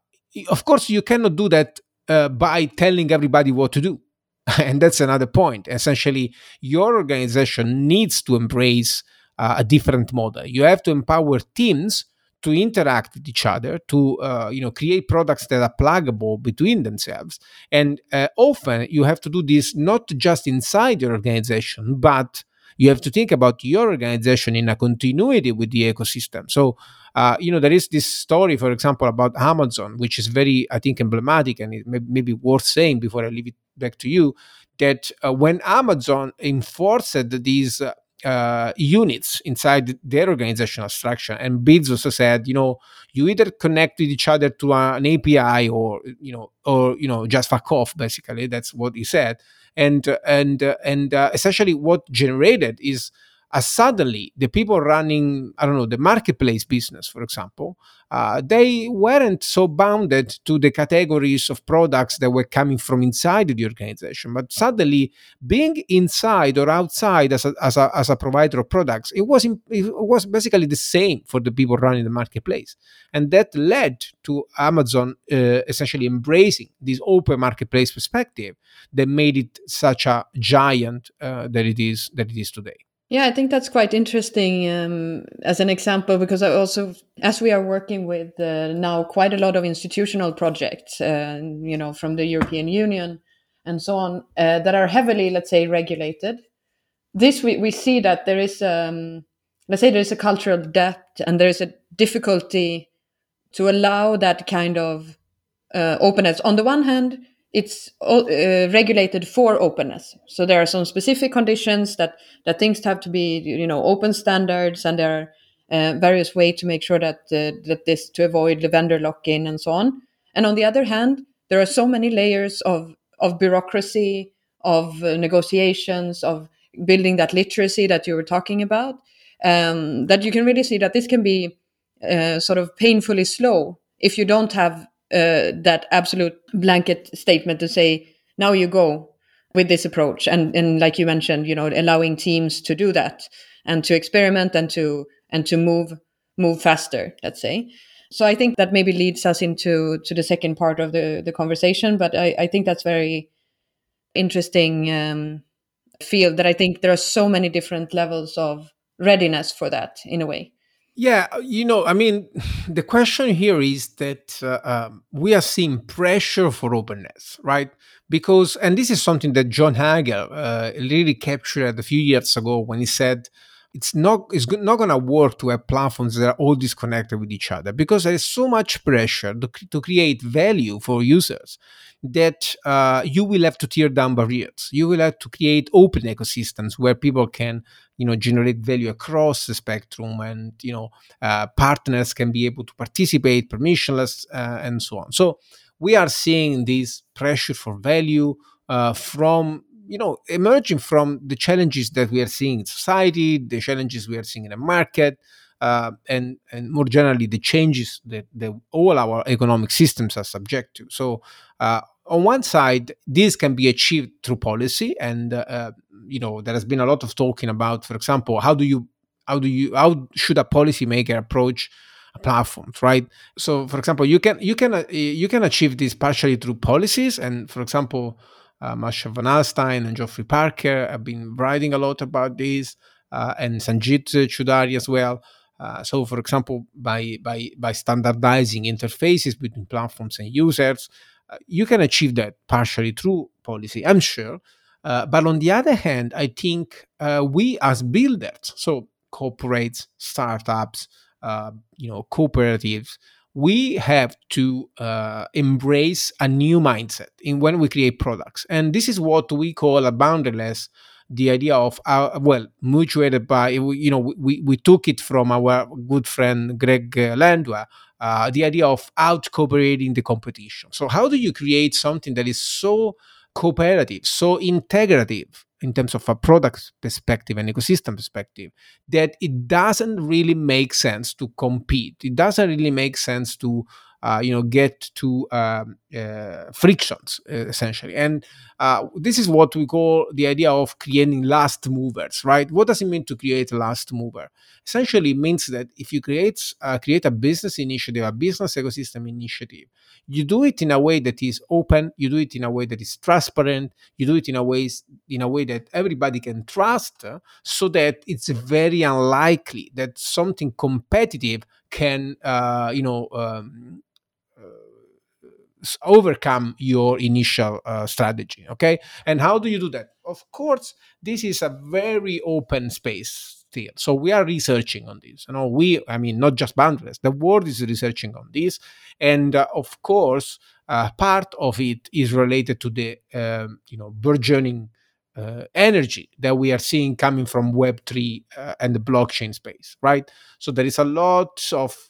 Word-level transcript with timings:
of 0.48 0.64
course, 0.64 0.88
you 0.88 1.02
cannot 1.02 1.34
do 1.34 1.48
that 1.48 1.80
uh, 2.08 2.28
by 2.28 2.66
telling 2.66 3.10
everybody 3.10 3.50
what 3.50 3.72
to 3.72 3.80
do. 3.80 4.00
and 4.58 4.80
that's 4.80 5.00
another 5.00 5.26
point. 5.26 5.68
Essentially, 5.68 6.34
your 6.60 6.96
organization 6.96 7.86
needs 7.86 8.22
to 8.22 8.36
embrace 8.36 9.02
uh, 9.40 9.54
a 9.58 9.64
different 9.64 10.12
model. 10.12 10.46
You 10.46 10.64
have 10.64 10.82
to 10.84 10.90
empower 10.90 11.38
teams 11.54 12.04
to 12.42 12.52
interact 12.52 13.14
with 13.14 13.28
each 13.28 13.44
other 13.46 13.78
to 13.88 14.18
uh, 14.20 14.50
you 14.52 14.60
know 14.60 14.70
create 14.70 15.08
products 15.08 15.46
that 15.48 15.62
are 15.62 15.74
pluggable 15.80 16.42
between 16.42 16.82
themselves 16.82 17.38
and 17.70 18.00
uh, 18.12 18.28
often 18.36 18.86
you 18.90 19.04
have 19.04 19.20
to 19.20 19.28
do 19.28 19.42
this 19.42 19.74
not 19.74 20.08
just 20.16 20.46
inside 20.46 21.02
your 21.02 21.12
organization 21.12 21.96
but 21.96 22.44
you 22.76 22.88
have 22.88 23.00
to 23.00 23.10
think 23.10 23.30
about 23.30 23.62
your 23.62 23.90
organization 23.90 24.56
in 24.56 24.70
a 24.70 24.76
continuity 24.76 25.52
with 25.52 25.70
the 25.70 25.92
ecosystem 25.92 26.50
so 26.50 26.76
uh, 27.14 27.36
you 27.40 27.52
know 27.52 27.60
there 27.60 27.72
is 27.72 27.88
this 27.88 28.06
story 28.06 28.56
for 28.56 28.70
example 28.72 29.06
about 29.06 29.36
amazon 29.36 29.98
which 29.98 30.18
is 30.18 30.28
very 30.28 30.66
i 30.70 30.78
think 30.78 30.98
emblematic 31.00 31.60
and 31.60 31.74
it 31.74 31.86
may, 31.86 32.00
may 32.08 32.22
be 32.22 32.32
worth 32.32 32.64
saying 32.64 32.98
before 33.00 33.24
i 33.24 33.28
leave 33.28 33.48
it 33.48 33.54
back 33.76 33.98
to 33.98 34.08
you 34.08 34.34
that 34.78 35.10
uh, 35.22 35.32
when 35.32 35.60
amazon 35.66 36.32
enforced 36.40 37.30
these 37.44 37.82
uh, 37.82 37.92
uh, 38.24 38.72
units 38.76 39.40
inside 39.44 39.98
their 40.02 40.28
organizational 40.28 40.88
structure. 40.88 41.34
And 41.34 41.60
Bezos 41.60 41.90
also 41.90 42.10
said, 42.10 42.46
you 42.46 42.54
know, 42.54 42.78
you 43.12 43.28
either 43.28 43.50
connect 43.50 43.98
with 43.98 44.08
each 44.08 44.28
other 44.28 44.50
to 44.50 44.72
an 44.72 45.06
API 45.06 45.68
or 45.68 46.00
you 46.20 46.32
know, 46.32 46.52
or 46.64 46.96
you 46.98 47.08
know, 47.08 47.26
just 47.26 47.48
fuck 47.48 47.70
off. 47.72 47.96
Basically, 47.96 48.46
that's 48.46 48.72
what 48.74 48.94
he 48.94 49.04
said. 49.04 49.38
And 49.76 50.06
and 50.26 50.62
and 50.84 51.14
uh, 51.14 51.30
essentially, 51.32 51.74
what 51.74 52.10
generated 52.10 52.78
is 52.82 53.10
uh, 53.52 53.60
suddenly 53.60 54.32
the 54.36 54.48
people 54.48 54.80
running, 54.80 55.52
I 55.58 55.66
don't 55.66 55.76
know, 55.76 55.86
the 55.86 55.98
marketplace 55.98 56.64
business, 56.64 57.08
for 57.08 57.22
example, 57.22 57.76
uh, 58.10 58.42
they 58.44 58.88
weren't 58.88 59.44
so 59.44 59.68
bounded 59.68 60.38
to 60.44 60.58
the 60.58 60.70
categories 60.70 61.48
of 61.48 61.64
products 61.64 62.18
that 62.18 62.30
were 62.30 62.44
coming 62.44 62.78
from 62.78 63.02
inside 63.02 63.48
the 63.48 63.64
organization. 63.64 64.34
But 64.34 64.52
suddenly, 64.52 65.12
being 65.46 65.82
inside 65.88 66.58
or 66.58 66.68
outside 66.68 67.32
as 67.32 67.44
a, 67.44 67.54
as 67.62 67.76
a, 67.76 67.90
as 67.94 68.10
a 68.10 68.16
provider 68.16 68.60
of 68.60 68.68
products, 68.68 69.12
it 69.12 69.22
was, 69.22 69.44
in, 69.44 69.60
it 69.68 69.92
was 69.94 70.26
basically 70.26 70.66
the 70.66 70.76
same 70.76 71.22
for 71.26 71.40
the 71.40 71.52
people 71.52 71.76
running 71.76 72.04
the 72.04 72.10
marketplace. 72.10 72.76
And 73.12 73.30
that 73.30 73.54
led 73.54 74.04
to 74.24 74.44
Amazon 74.58 75.16
uh, 75.30 75.62
essentially 75.68 76.06
embracing 76.06 76.70
this 76.80 77.00
open 77.04 77.38
marketplace 77.38 77.92
perspective 77.92 78.56
that 78.92 79.08
made 79.08 79.36
it 79.36 79.60
such 79.66 80.06
a 80.06 80.24
giant 80.36 81.10
uh, 81.20 81.46
that 81.48 81.64
it 81.64 81.78
is 81.78 82.10
that 82.14 82.30
it 82.30 82.36
is 82.36 82.50
today. 82.50 82.76
Yeah, 83.10 83.24
I 83.24 83.32
think 83.32 83.50
that's 83.50 83.68
quite 83.68 83.92
interesting 83.92 84.70
um, 84.70 85.24
as 85.42 85.58
an 85.58 85.68
example 85.68 86.16
because 86.16 86.44
I 86.44 86.52
also, 86.52 86.94
as 87.20 87.40
we 87.40 87.50
are 87.50 87.60
working 87.62 88.06
with 88.06 88.38
uh, 88.38 88.68
now 88.68 89.02
quite 89.02 89.34
a 89.34 89.36
lot 89.36 89.56
of 89.56 89.64
institutional 89.64 90.32
projects, 90.32 91.00
uh, 91.00 91.40
you 91.42 91.76
know, 91.76 91.92
from 91.92 92.14
the 92.14 92.24
European 92.24 92.68
Union 92.68 93.20
and 93.64 93.82
so 93.82 93.96
on, 93.96 94.24
uh, 94.36 94.60
that 94.60 94.76
are 94.76 94.86
heavily, 94.86 95.28
let's 95.28 95.50
say, 95.50 95.66
regulated. 95.66 96.36
This 97.12 97.42
we, 97.42 97.56
we 97.56 97.72
see 97.72 97.98
that 97.98 98.26
there 98.26 98.38
is, 98.38 98.62
um, 98.62 99.24
let's 99.68 99.80
say, 99.80 99.90
there 99.90 100.00
is 100.00 100.12
a 100.12 100.16
cultural 100.16 100.58
debt 100.58 101.04
and 101.26 101.40
there 101.40 101.48
is 101.48 101.60
a 101.60 101.74
difficulty 101.96 102.90
to 103.54 103.68
allow 103.68 104.16
that 104.18 104.46
kind 104.46 104.78
of 104.78 105.18
uh, 105.74 105.98
openness. 106.00 106.38
On 106.42 106.54
the 106.54 106.62
one 106.62 106.84
hand, 106.84 107.18
it's 107.52 107.90
uh, 108.00 108.22
regulated 108.72 109.26
for 109.26 109.60
openness. 109.60 110.16
So 110.26 110.46
there 110.46 110.62
are 110.62 110.66
some 110.66 110.84
specific 110.84 111.32
conditions 111.32 111.96
that 111.96 112.14
that 112.44 112.58
things 112.58 112.84
have 112.84 113.00
to 113.00 113.08
be, 113.08 113.38
you 113.38 113.66
know, 113.66 113.82
open 113.82 114.12
standards, 114.12 114.84
and 114.84 114.98
there 114.98 115.20
are 115.20 115.32
uh, 115.70 115.98
various 115.98 116.34
ways 116.34 116.60
to 116.60 116.66
make 116.66 116.82
sure 116.82 116.98
that 116.98 117.20
uh, 117.32 117.58
that 117.66 117.82
this 117.86 118.08
to 118.10 118.24
avoid 118.24 118.60
the 118.60 118.68
vendor 118.68 118.98
lock-in 118.98 119.46
and 119.46 119.60
so 119.60 119.72
on. 119.72 120.02
And 120.34 120.46
on 120.46 120.54
the 120.54 120.64
other 120.64 120.84
hand, 120.84 121.22
there 121.48 121.60
are 121.60 121.66
so 121.66 121.86
many 121.86 122.10
layers 122.10 122.60
of 122.62 122.94
of 123.18 123.38
bureaucracy, 123.38 124.32
of 124.62 125.02
uh, 125.02 125.16
negotiations, 125.16 126.22
of 126.22 126.48
building 126.84 127.16
that 127.16 127.32
literacy 127.32 127.86
that 127.88 128.06
you 128.06 128.14
were 128.14 128.22
talking 128.22 128.62
about, 128.62 128.94
um, 129.44 130.06
that 130.06 130.22
you 130.22 130.30
can 130.30 130.46
really 130.46 130.62
see 130.62 130.78
that 130.78 130.92
this 130.92 131.06
can 131.06 131.22
be 131.22 131.58
uh, 132.08 132.38
sort 132.38 132.58
of 132.58 132.74
painfully 132.76 133.24
slow 133.24 133.78
if 133.98 134.16
you 134.16 134.24
don't 134.24 134.52
have 134.52 134.86
uh, 135.12 135.52
that 135.62 135.86
absolute 135.90 136.34
blanket 136.54 137.10
statement 137.16 137.60
to 137.60 137.68
say 137.68 138.08
now 138.38 138.52
you 138.52 138.66
go 138.66 139.10
with 139.54 139.68
this 139.68 139.84
approach. 139.84 140.28
And 140.28 140.54
and 140.54 140.80
like 140.80 140.98
you 140.98 141.06
mentioned 141.06 141.46
you 141.46 141.54
know 141.54 141.68
allowing 141.68 142.16
teams 142.16 142.60
to 142.62 142.74
do 142.74 142.92
that 142.92 143.22
and 143.64 143.84
to 143.84 143.94
experiment 143.94 144.54
and 144.54 144.70
to 144.70 145.06
and 145.30 145.46
to 145.46 145.56
move 145.56 145.92
move 146.38 146.62
faster 146.62 147.14
let's 147.22 147.40
say. 147.40 147.70
So 148.12 148.26
i 148.26 148.34
think 148.34 148.56
that 148.56 148.72
maybe 148.72 148.92
leads 148.92 149.24
us 149.24 149.40
into 149.40 149.98
to 150.04 150.14
the 150.14 150.22
second 150.24 150.56
part 150.56 150.80
of 150.80 150.92
the 150.92 151.22
the 151.24 151.32
conversation 151.32 151.96
but 151.96 152.16
i 152.16 152.34
i 152.40 152.46
think 152.48 152.66
that's 152.66 152.82
very 152.82 153.30
interesting 154.14 154.90
um, 154.90 155.42
field 156.02 156.36
that 156.36 156.46
i 156.46 156.52
think 156.52 156.80
there 156.80 156.92
are 156.92 156.96
so 156.96 157.28
many 157.28 157.48
different 157.48 157.94
levels 157.94 158.36
of 158.36 158.72
readiness 158.98 159.52
for 159.52 159.70
that 159.70 159.98
in 160.04 160.22
a 160.22 160.26
way 160.26 160.52
Yeah, 160.96 161.28
uh, 161.32 161.38
you 161.38 161.64
know, 161.64 161.86
I 161.86 161.92
mean, 161.92 162.28
the 162.68 162.82
question 162.82 163.30
here 163.34 163.60
is 163.60 163.88
that 163.96 164.40
uh, 164.42 164.58
um, 164.64 165.04
we 165.12 165.34
are 165.34 165.40
seeing 165.40 165.80
pressure 165.86 166.50
for 166.50 166.74
openness, 166.74 167.38
right? 167.42 167.70
Because, 168.08 168.56
and 168.56 168.76
this 168.76 168.90
is 168.90 169.02
something 169.02 169.32
that 169.34 169.48
John 169.48 169.74
Hagel 169.74 170.28
uh, 170.30 170.72
really 170.74 171.14
captured 171.14 171.78
a 171.78 171.82
few 171.82 172.00
years 172.00 172.36
ago 172.36 172.58
when 172.58 172.80
he 172.80 172.86
said 172.86 173.28
it's 173.72 173.94
not 173.94 174.26
it's 174.32 174.50
not 174.50 174.76
going 174.76 174.88
to 174.88 174.98
work 174.98 175.38
to 175.38 175.50
have 175.50 175.66
platforms 175.66 176.16
that 176.16 176.28
are 176.28 176.36
all 176.38 176.54
disconnected 176.54 177.20
with 177.20 177.30
each 177.30 177.52
other 177.52 177.72
because 177.72 178.04
there 178.04 178.12
is 178.12 178.26
so 178.26 178.48
much 178.48 178.84
pressure 178.84 179.32
to, 179.32 179.48
to 179.70 179.80
create 179.80 180.22
value 180.22 180.80
for 180.80 181.02
users 181.02 181.58
that 182.02 182.54
uh, 182.64 183.02
you 183.04 183.24
will 183.24 183.42
have 183.42 183.58
to 183.58 183.66
tear 183.66 183.88
down 183.88 184.14
barriers. 184.14 184.70
You 184.72 184.88
will 184.88 185.00
have 185.00 185.18
to 185.18 185.28
create 185.28 185.68
open 185.72 186.02
ecosystems 186.02 186.78
where 186.78 186.94
people 186.94 187.26
can 187.26 187.62
you 187.96 188.06
know 188.06 188.16
generate 188.16 188.58
value 188.58 188.88
across 188.88 189.46
the 189.46 189.54
spectrum 189.54 190.18
and 190.20 190.52
you 190.62 190.72
know 190.72 190.88
uh, 191.22 191.46
partners 191.48 192.14
can 192.14 192.32
be 192.32 192.46
able 192.46 192.64
to 192.64 192.74
participate 192.74 193.50
permissionless 193.50 194.24
uh, 194.32 194.58
and 194.62 194.82
so 194.82 194.98
on 194.98 195.12
so 195.12 195.38
we 195.78 195.94
are 195.94 196.08
seeing 196.08 196.64
this 196.64 197.02
pressure 197.14 197.54
for 197.54 197.76
value 197.78 198.34
uh, 198.70 198.92
from 198.94 199.64
you 199.90 199.98
know 199.98 200.16
emerging 200.28 200.78
from 200.78 201.20
the 201.30 201.36
challenges 201.36 201.90
that 201.90 202.10
we 202.10 202.22
are 202.22 202.32
seeing 202.38 202.60
in 202.60 202.66
society 202.66 203.38
the 203.38 203.60
challenges 203.60 204.08
we 204.08 204.16
are 204.16 204.22
seeing 204.22 204.44
in 204.44 204.52
the 204.52 204.56
market 204.56 205.18
uh, 205.60 205.90
and 206.08 206.38
and 206.52 206.70
more 206.70 206.84
generally 206.84 207.26
the 207.26 207.38
changes 207.38 208.00
that, 208.06 208.26
that 208.34 208.52
all 208.70 208.98
our 208.98 209.22
economic 209.26 209.70
systems 209.70 210.16
are 210.16 210.24
subject 210.24 210.74
to. 210.76 210.86
So 210.88 211.22
uh, 211.58 211.82
on 212.06 212.24
one 212.24 212.42
side 212.42 212.92
this 213.06 213.36
can 213.36 213.54
be 213.54 213.68
achieved 213.68 214.10
through 214.22 214.36
policy 214.36 214.98
and 215.00 215.34
uh, 215.34 215.72
you 216.06 216.20
know 216.20 216.40
there 216.40 216.54
has 216.54 216.64
been 216.64 216.80
a 216.80 216.86
lot 216.86 217.02
of 217.02 217.14
talking 217.14 217.48
about 217.48 217.84
for 217.84 217.94
example 217.94 218.40
how 218.40 218.54
do 218.54 218.64
you 218.64 218.88
how 219.26 219.38
do 219.38 219.48
you 219.48 219.74
how 219.74 220.08
should 220.14 220.38
a 220.38 220.44
policymaker 220.44 221.16
approach 221.16 221.70
platforms 222.22 222.82
right? 222.82 223.06
So 223.38 223.66
for 223.68 223.78
example 223.78 224.06
you 224.06 224.18
can 224.18 224.38
you 224.40 224.54
can 224.54 224.72
uh, 224.74 224.84
you 224.90 225.28
can 225.28 225.42
achieve 225.42 225.76
this 225.76 225.94
partially 225.94 226.36
through 226.36 226.54
policies 226.54 227.18
and 227.18 227.50
for 227.50 227.60
example 227.60 228.18
uh, 228.60 228.76
Marshall 228.76 229.12
Van 229.12 229.24
Alstyne 229.24 229.86
and 229.86 229.96
Geoffrey 229.96 230.24
Parker 230.24 230.86
have 230.90 231.04
been 231.04 231.34
writing 231.36 231.72
a 231.74 231.78
lot 231.78 232.02
about 232.02 232.36
this 232.36 232.76
uh, 233.12 233.34
and 233.38 233.60
Sangeet 233.60 234.06
Choudary 234.28 234.76
as 234.76 234.88
well. 234.88 235.22
Uh, 235.58 235.82
so 235.82 236.04
for 236.06 236.18
example 236.18 236.66
by 236.74 237.18
by 237.22 237.50
by 237.58 237.72
standardizing 237.72 238.64
interfaces 238.64 239.38
between 239.38 239.66
platforms 239.66 240.18
and 240.18 240.34
users 240.34 240.88
uh, 241.28 241.36
you 241.46 241.66
can 241.66 241.82
achieve 241.82 242.14
that 242.14 242.36
partially 242.48 242.92
through 242.92 243.28
policy 243.42 243.86
i'm 243.86 244.00
sure. 244.00 244.40
Uh, 244.82 245.04
but 245.04 245.26
on 245.26 245.38
the 245.38 245.50
other 245.50 245.74
hand, 245.74 246.14
I 246.16 246.28
think 246.28 246.86
we 247.22 247.58
as 247.60 247.82
builders, 247.82 248.54
so 248.56 248.88
corporates, 249.12 249.88
startups, 249.98 250.88
you 251.76 251.90
know, 251.90 252.06
cooperatives, 252.10 252.96
we 253.34 253.74
have 253.74 254.16
to 254.30 254.68
uh, 254.78 255.26
embrace 255.34 256.12
a 256.20 256.26
new 256.28 256.60
mindset 256.60 257.08
in 257.22 257.40
when 257.40 257.58
we 257.58 257.68
create 257.68 257.98
products, 257.98 258.46
and 258.50 258.72
this 258.72 258.88
is 258.88 258.98
what 259.00 259.30
we 259.30 259.52
call 259.52 259.86
a 259.86 259.92
boundaryless. 259.92 260.68
The 261.12 261.30
idea 261.30 261.56
of 261.56 261.80
our 261.86 262.18
well, 262.20 262.46
mutuated 262.62 263.26
by 263.26 263.50
you 263.50 263.90
know 263.90 263.98
we, 264.16 264.42
we 264.44 264.56
took 264.56 264.88
it 264.88 265.00
from 265.00 265.32
our 265.32 265.66
good 265.88 266.06
friend 266.06 266.58
Greg 266.58 266.90
Landua, 266.92 267.66
uh, 268.00 268.30
the 268.30 268.44
idea 268.44 268.66
of 268.66 268.90
out 268.96 269.30
cooperating 269.32 269.94
the 269.94 270.02
competition. 270.02 270.70
So 270.72 270.88
how 270.88 271.08
do 271.08 271.16
you 271.16 271.32
create 271.32 271.74
something 271.74 272.14
that 272.14 272.28
is 272.28 272.40
so 272.40 272.96
cooperative, 273.34 274.06
so 274.06 274.38
integrative 274.38 275.44
in 275.62 275.72
terms 275.72 275.94
of 275.94 276.08
a 276.08 276.14
product 276.14 276.72
perspective 276.80 277.36
and 277.36 277.48
ecosystem 277.48 277.96
perspective 277.96 278.50
that 278.88 279.16
it 279.20 279.46
doesn't 279.46 279.96
really 279.96 280.34
make 280.34 280.72
sense 280.72 281.12
to 281.14 281.28
compete. 281.36 281.96
It 282.02 282.14
doesn't 282.14 282.48
really 282.48 282.70
make 282.70 282.96
sense 282.96 283.36
to 283.38 283.64
you 284.22 284.30
know 284.32 284.42
get 284.42 284.90
to 284.94 285.26
um, 285.30 285.76
uh, 285.94 286.44
frictions 286.52 287.20
uh, 287.30 287.46
essentially. 287.48 287.94
And 287.94 288.24
uh, 288.58 288.86
this 288.96 289.18
is 289.18 289.28
what 289.28 289.54
we 289.56 289.66
call 289.66 290.06
the 290.12 290.26
idea 290.26 290.50
of 290.52 290.78
creating 290.78 291.22
last 291.22 291.68
movers 291.68 292.24
right? 292.24 292.50
What 292.50 292.66
does 292.68 292.82
it 292.82 292.86
mean 292.86 293.04
to 293.06 293.16
create 293.16 293.52
a 293.52 293.56
last 293.56 293.92
mover? 293.92 294.30
Essentially 294.66 295.10
it 295.10 295.16
means 295.18 295.46
that 295.46 295.68
if 295.76 295.92
you 295.92 296.00
create 296.00 296.54
uh, 296.60 296.78
create 296.78 297.04
a 297.04 297.10
business 297.10 297.58
initiative 297.58 298.04
a 298.04 298.12
business 298.12 298.54
ecosystem 298.56 299.08
initiative 299.08 299.66
you 300.06 300.24
do 300.24 300.44
it 300.44 300.60
in 300.62 300.70
a 300.70 300.78
way 300.78 301.00
that 301.00 301.22
is 301.22 301.40
open 301.50 301.92
you 301.96 302.08
do 302.08 302.16
it 302.16 302.34
in 302.34 302.44
a 302.44 302.50
way 302.50 302.66
that 302.66 302.80
is 302.80 302.96
transparent 302.96 303.72
you 303.96 304.06
do 304.06 304.16
it 304.16 304.28
in 304.28 304.36
a 304.36 304.42
ways 304.42 304.84
in 305.08 305.22
a 305.22 305.28
way 305.28 305.44
that 305.44 305.68
everybody 305.72 306.20
can 306.20 306.44
trust 306.44 307.04
uh, 307.04 307.18
so 307.42 307.68
that 307.68 307.98
it's 308.06 308.28
very 308.28 308.82
unlikely 308.82 309.70
that 309.74 309.98
something 309.98 310.52
competitive 310.56 311.42
can 311.70 312.16
uh, 312.24 312.70
you 312.74 312.82
know 312.82 313.08
um, 313.12 313.82
overcome 315.84 316.54
your 316.58 316.98
initial 316.98 317.60
uh, 317.66 317.86
strategy 317.86 318.46
okay? 318.50 318.78
And 319.06 319.20
how 319.20 319.38
do 319.38 319.48
you 319.48 319.58
do 319.58 319.70
that? 319.70 319.90
Of 320.04 320.30
course 320.32 320.74
this 321.02 321.24
is 321.24 321.42
a 321.42 321.48
very 321.62 322.20
open 322.24 322.70
space 322.70 323.44
still. 323.50 323.72
So 323.76 323.94
we 323.94 324.12
are 324.12 324.24
researching 324.24 324.88
on 324.88 325.00
this 325.02 325.26
you 325.28 325.34
know? 325.34 325.48
We 325.48 325.80
i 325.88 325.98
mean 325.98 326.18
not 326.18 326.34
just 326.36 326.56
boundaries 326.56 326.98
the 327.02 327.10
world 327.10 327.46
is 327.48 327.62
researching 327.62 328.14
on 328.14 328.30
this. 328.32 328.58
And 329.00 329.34
uh, 329.36 329.46
of 329.54 329.80
course 329.82 330.38
uh, 330.68 330.90
part 330.92 331.34
of 331.38 331.58
it 331.60 331.88
is 331.92 332.12
related 332.12 332.60
to 332.60 332.70
the 332.70 332.98
um, 333.14 333.60
you 333.68 333.78
know 333.78 333.90
burgeoning 333.90 334.70
uh, 335.16 335.44
energy 335.54 336.08
that 336.20 336.38
we 336.38 336.52
are 336.52 336.58
seeing 336.58 336.94
coming 336.96 337.26
from 337.26 337.52
web3 337.52 338.24
uh, 338.36 338.54
and 338.60 338.74
the 338.74 338.80
blockchain 338.80 339.34
space 339.34 339.76
right? 339.82 340.10
So 340.38 340.52
there 340.52 340.64
is 340.64 340.78
a 340.78 340.84
lot 340.84 341.42
of 341.52 341.89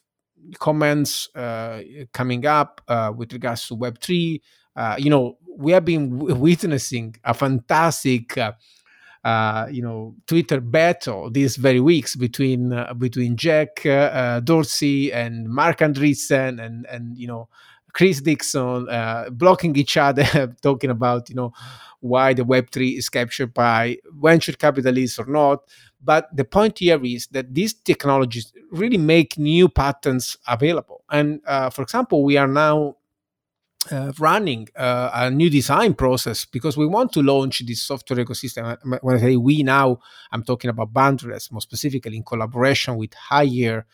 comments 0.59 1.29
uh, 1.35 1.83
coming 2.13 2.47
up 2.47 2.81
uh, 2.89 3.13
with 3.17 3.33
regards 3.33 3.67
to 3.69 3.77
Web3. 3.77 4.41
Uh, 4.77 4.97
you 4.99 5.11
know, 5.11 5.37
we 5.57 5.73
have 5.73 5.85
been 5.85 6.19
witnessing 6.41 7.15
a 7.25 7.35
fantastic, 7.35 8.37
uh, 8.39 9.67
you 9.71 9.83
know, 9.83 10.15
Twitter 10.27 10.61
battle 10.61 11.31
these 11.31 11.57
very 11.57 11.81
weeks 11.81 12.17
between 12.17 12.73
uh, 12.73 12.95
between 12.95 13.37
Jack 13.37 13.85
uh, 13.85 14.41
Dorsey 14.41 15.13
and 15.13 15.49
Marc 15.49 15.79
Andreessen 15.79 16.63
and 16.65 16.87
and 16.87 17.19
you 17.19 17.27
know 17.27 17.49
Chris 17.93 18.21
Dixon 18.21 18.89
uh, 18.89 19.31
blocking 19.31 19.77
each 19.77 19.97
other, 19.97 20.55
talking 20.63 20.91
about 20.91 21.29
you 21.29 21.35
know 21.35 21.53
why 22.01 22.33
the 22.35 22.45
Web 22.45 22.71
three 22.71 22.91
is 22.91 23.09
captured 23.09 23.53
by 23.53 23.99
venture 24.21 24.53
capitalists 24.53 25.19
or 25.19 25.27
not. 25.27 25.61
But 26.03 26.35
the 26.35 26.45
point 26.45 26.79
here 26.79 27.03
is 27.05 27.27
that 27.29 27.53
these 27.55 27.75
technologies 27.75 28.53
really 28.71 28.97
make 28.97 29.39
new 29.39 29.69
patterns 29.69 30.37
available. 30.49 31.05
And 31.11 31.41
uh, 31.47 31.69
for 31.71 31.83
example, 31.83 32.25
we 32.25 32.39
are 32.39 32.49
now 32.49 32.97
uh, 33.91 34.13
running 34.19 34.69
uh, 34.77 35.11
a 35.13 35.31
new 35.31 35.51
design 35.51 35.95
process 35.95 36.45
because 36.45 36.77
we 36.77 36.87
want 36.87 37.13
to 37.13 37.23
launch 37.23 37.65
this 37.67 37.83
software 37.83 38.25
ecosystem. 38.25 38.65
Uh, 38.65 38.99
When 39.03 39.17
I 39.17 39.21
say 39.21 39.37
we 39.37 39.63
now, 39.63 39.99
I'm 40.33 40.43
talking 40.43 40.71
about 40.71 40.93
Boundaryless, 40.93 41.51
more 41.51 41.61
specifically 41.63 42.17
in 42.17 42.23
collaboration 42.23 42.97
with 42.97 43.15
Higher 43.15 43.87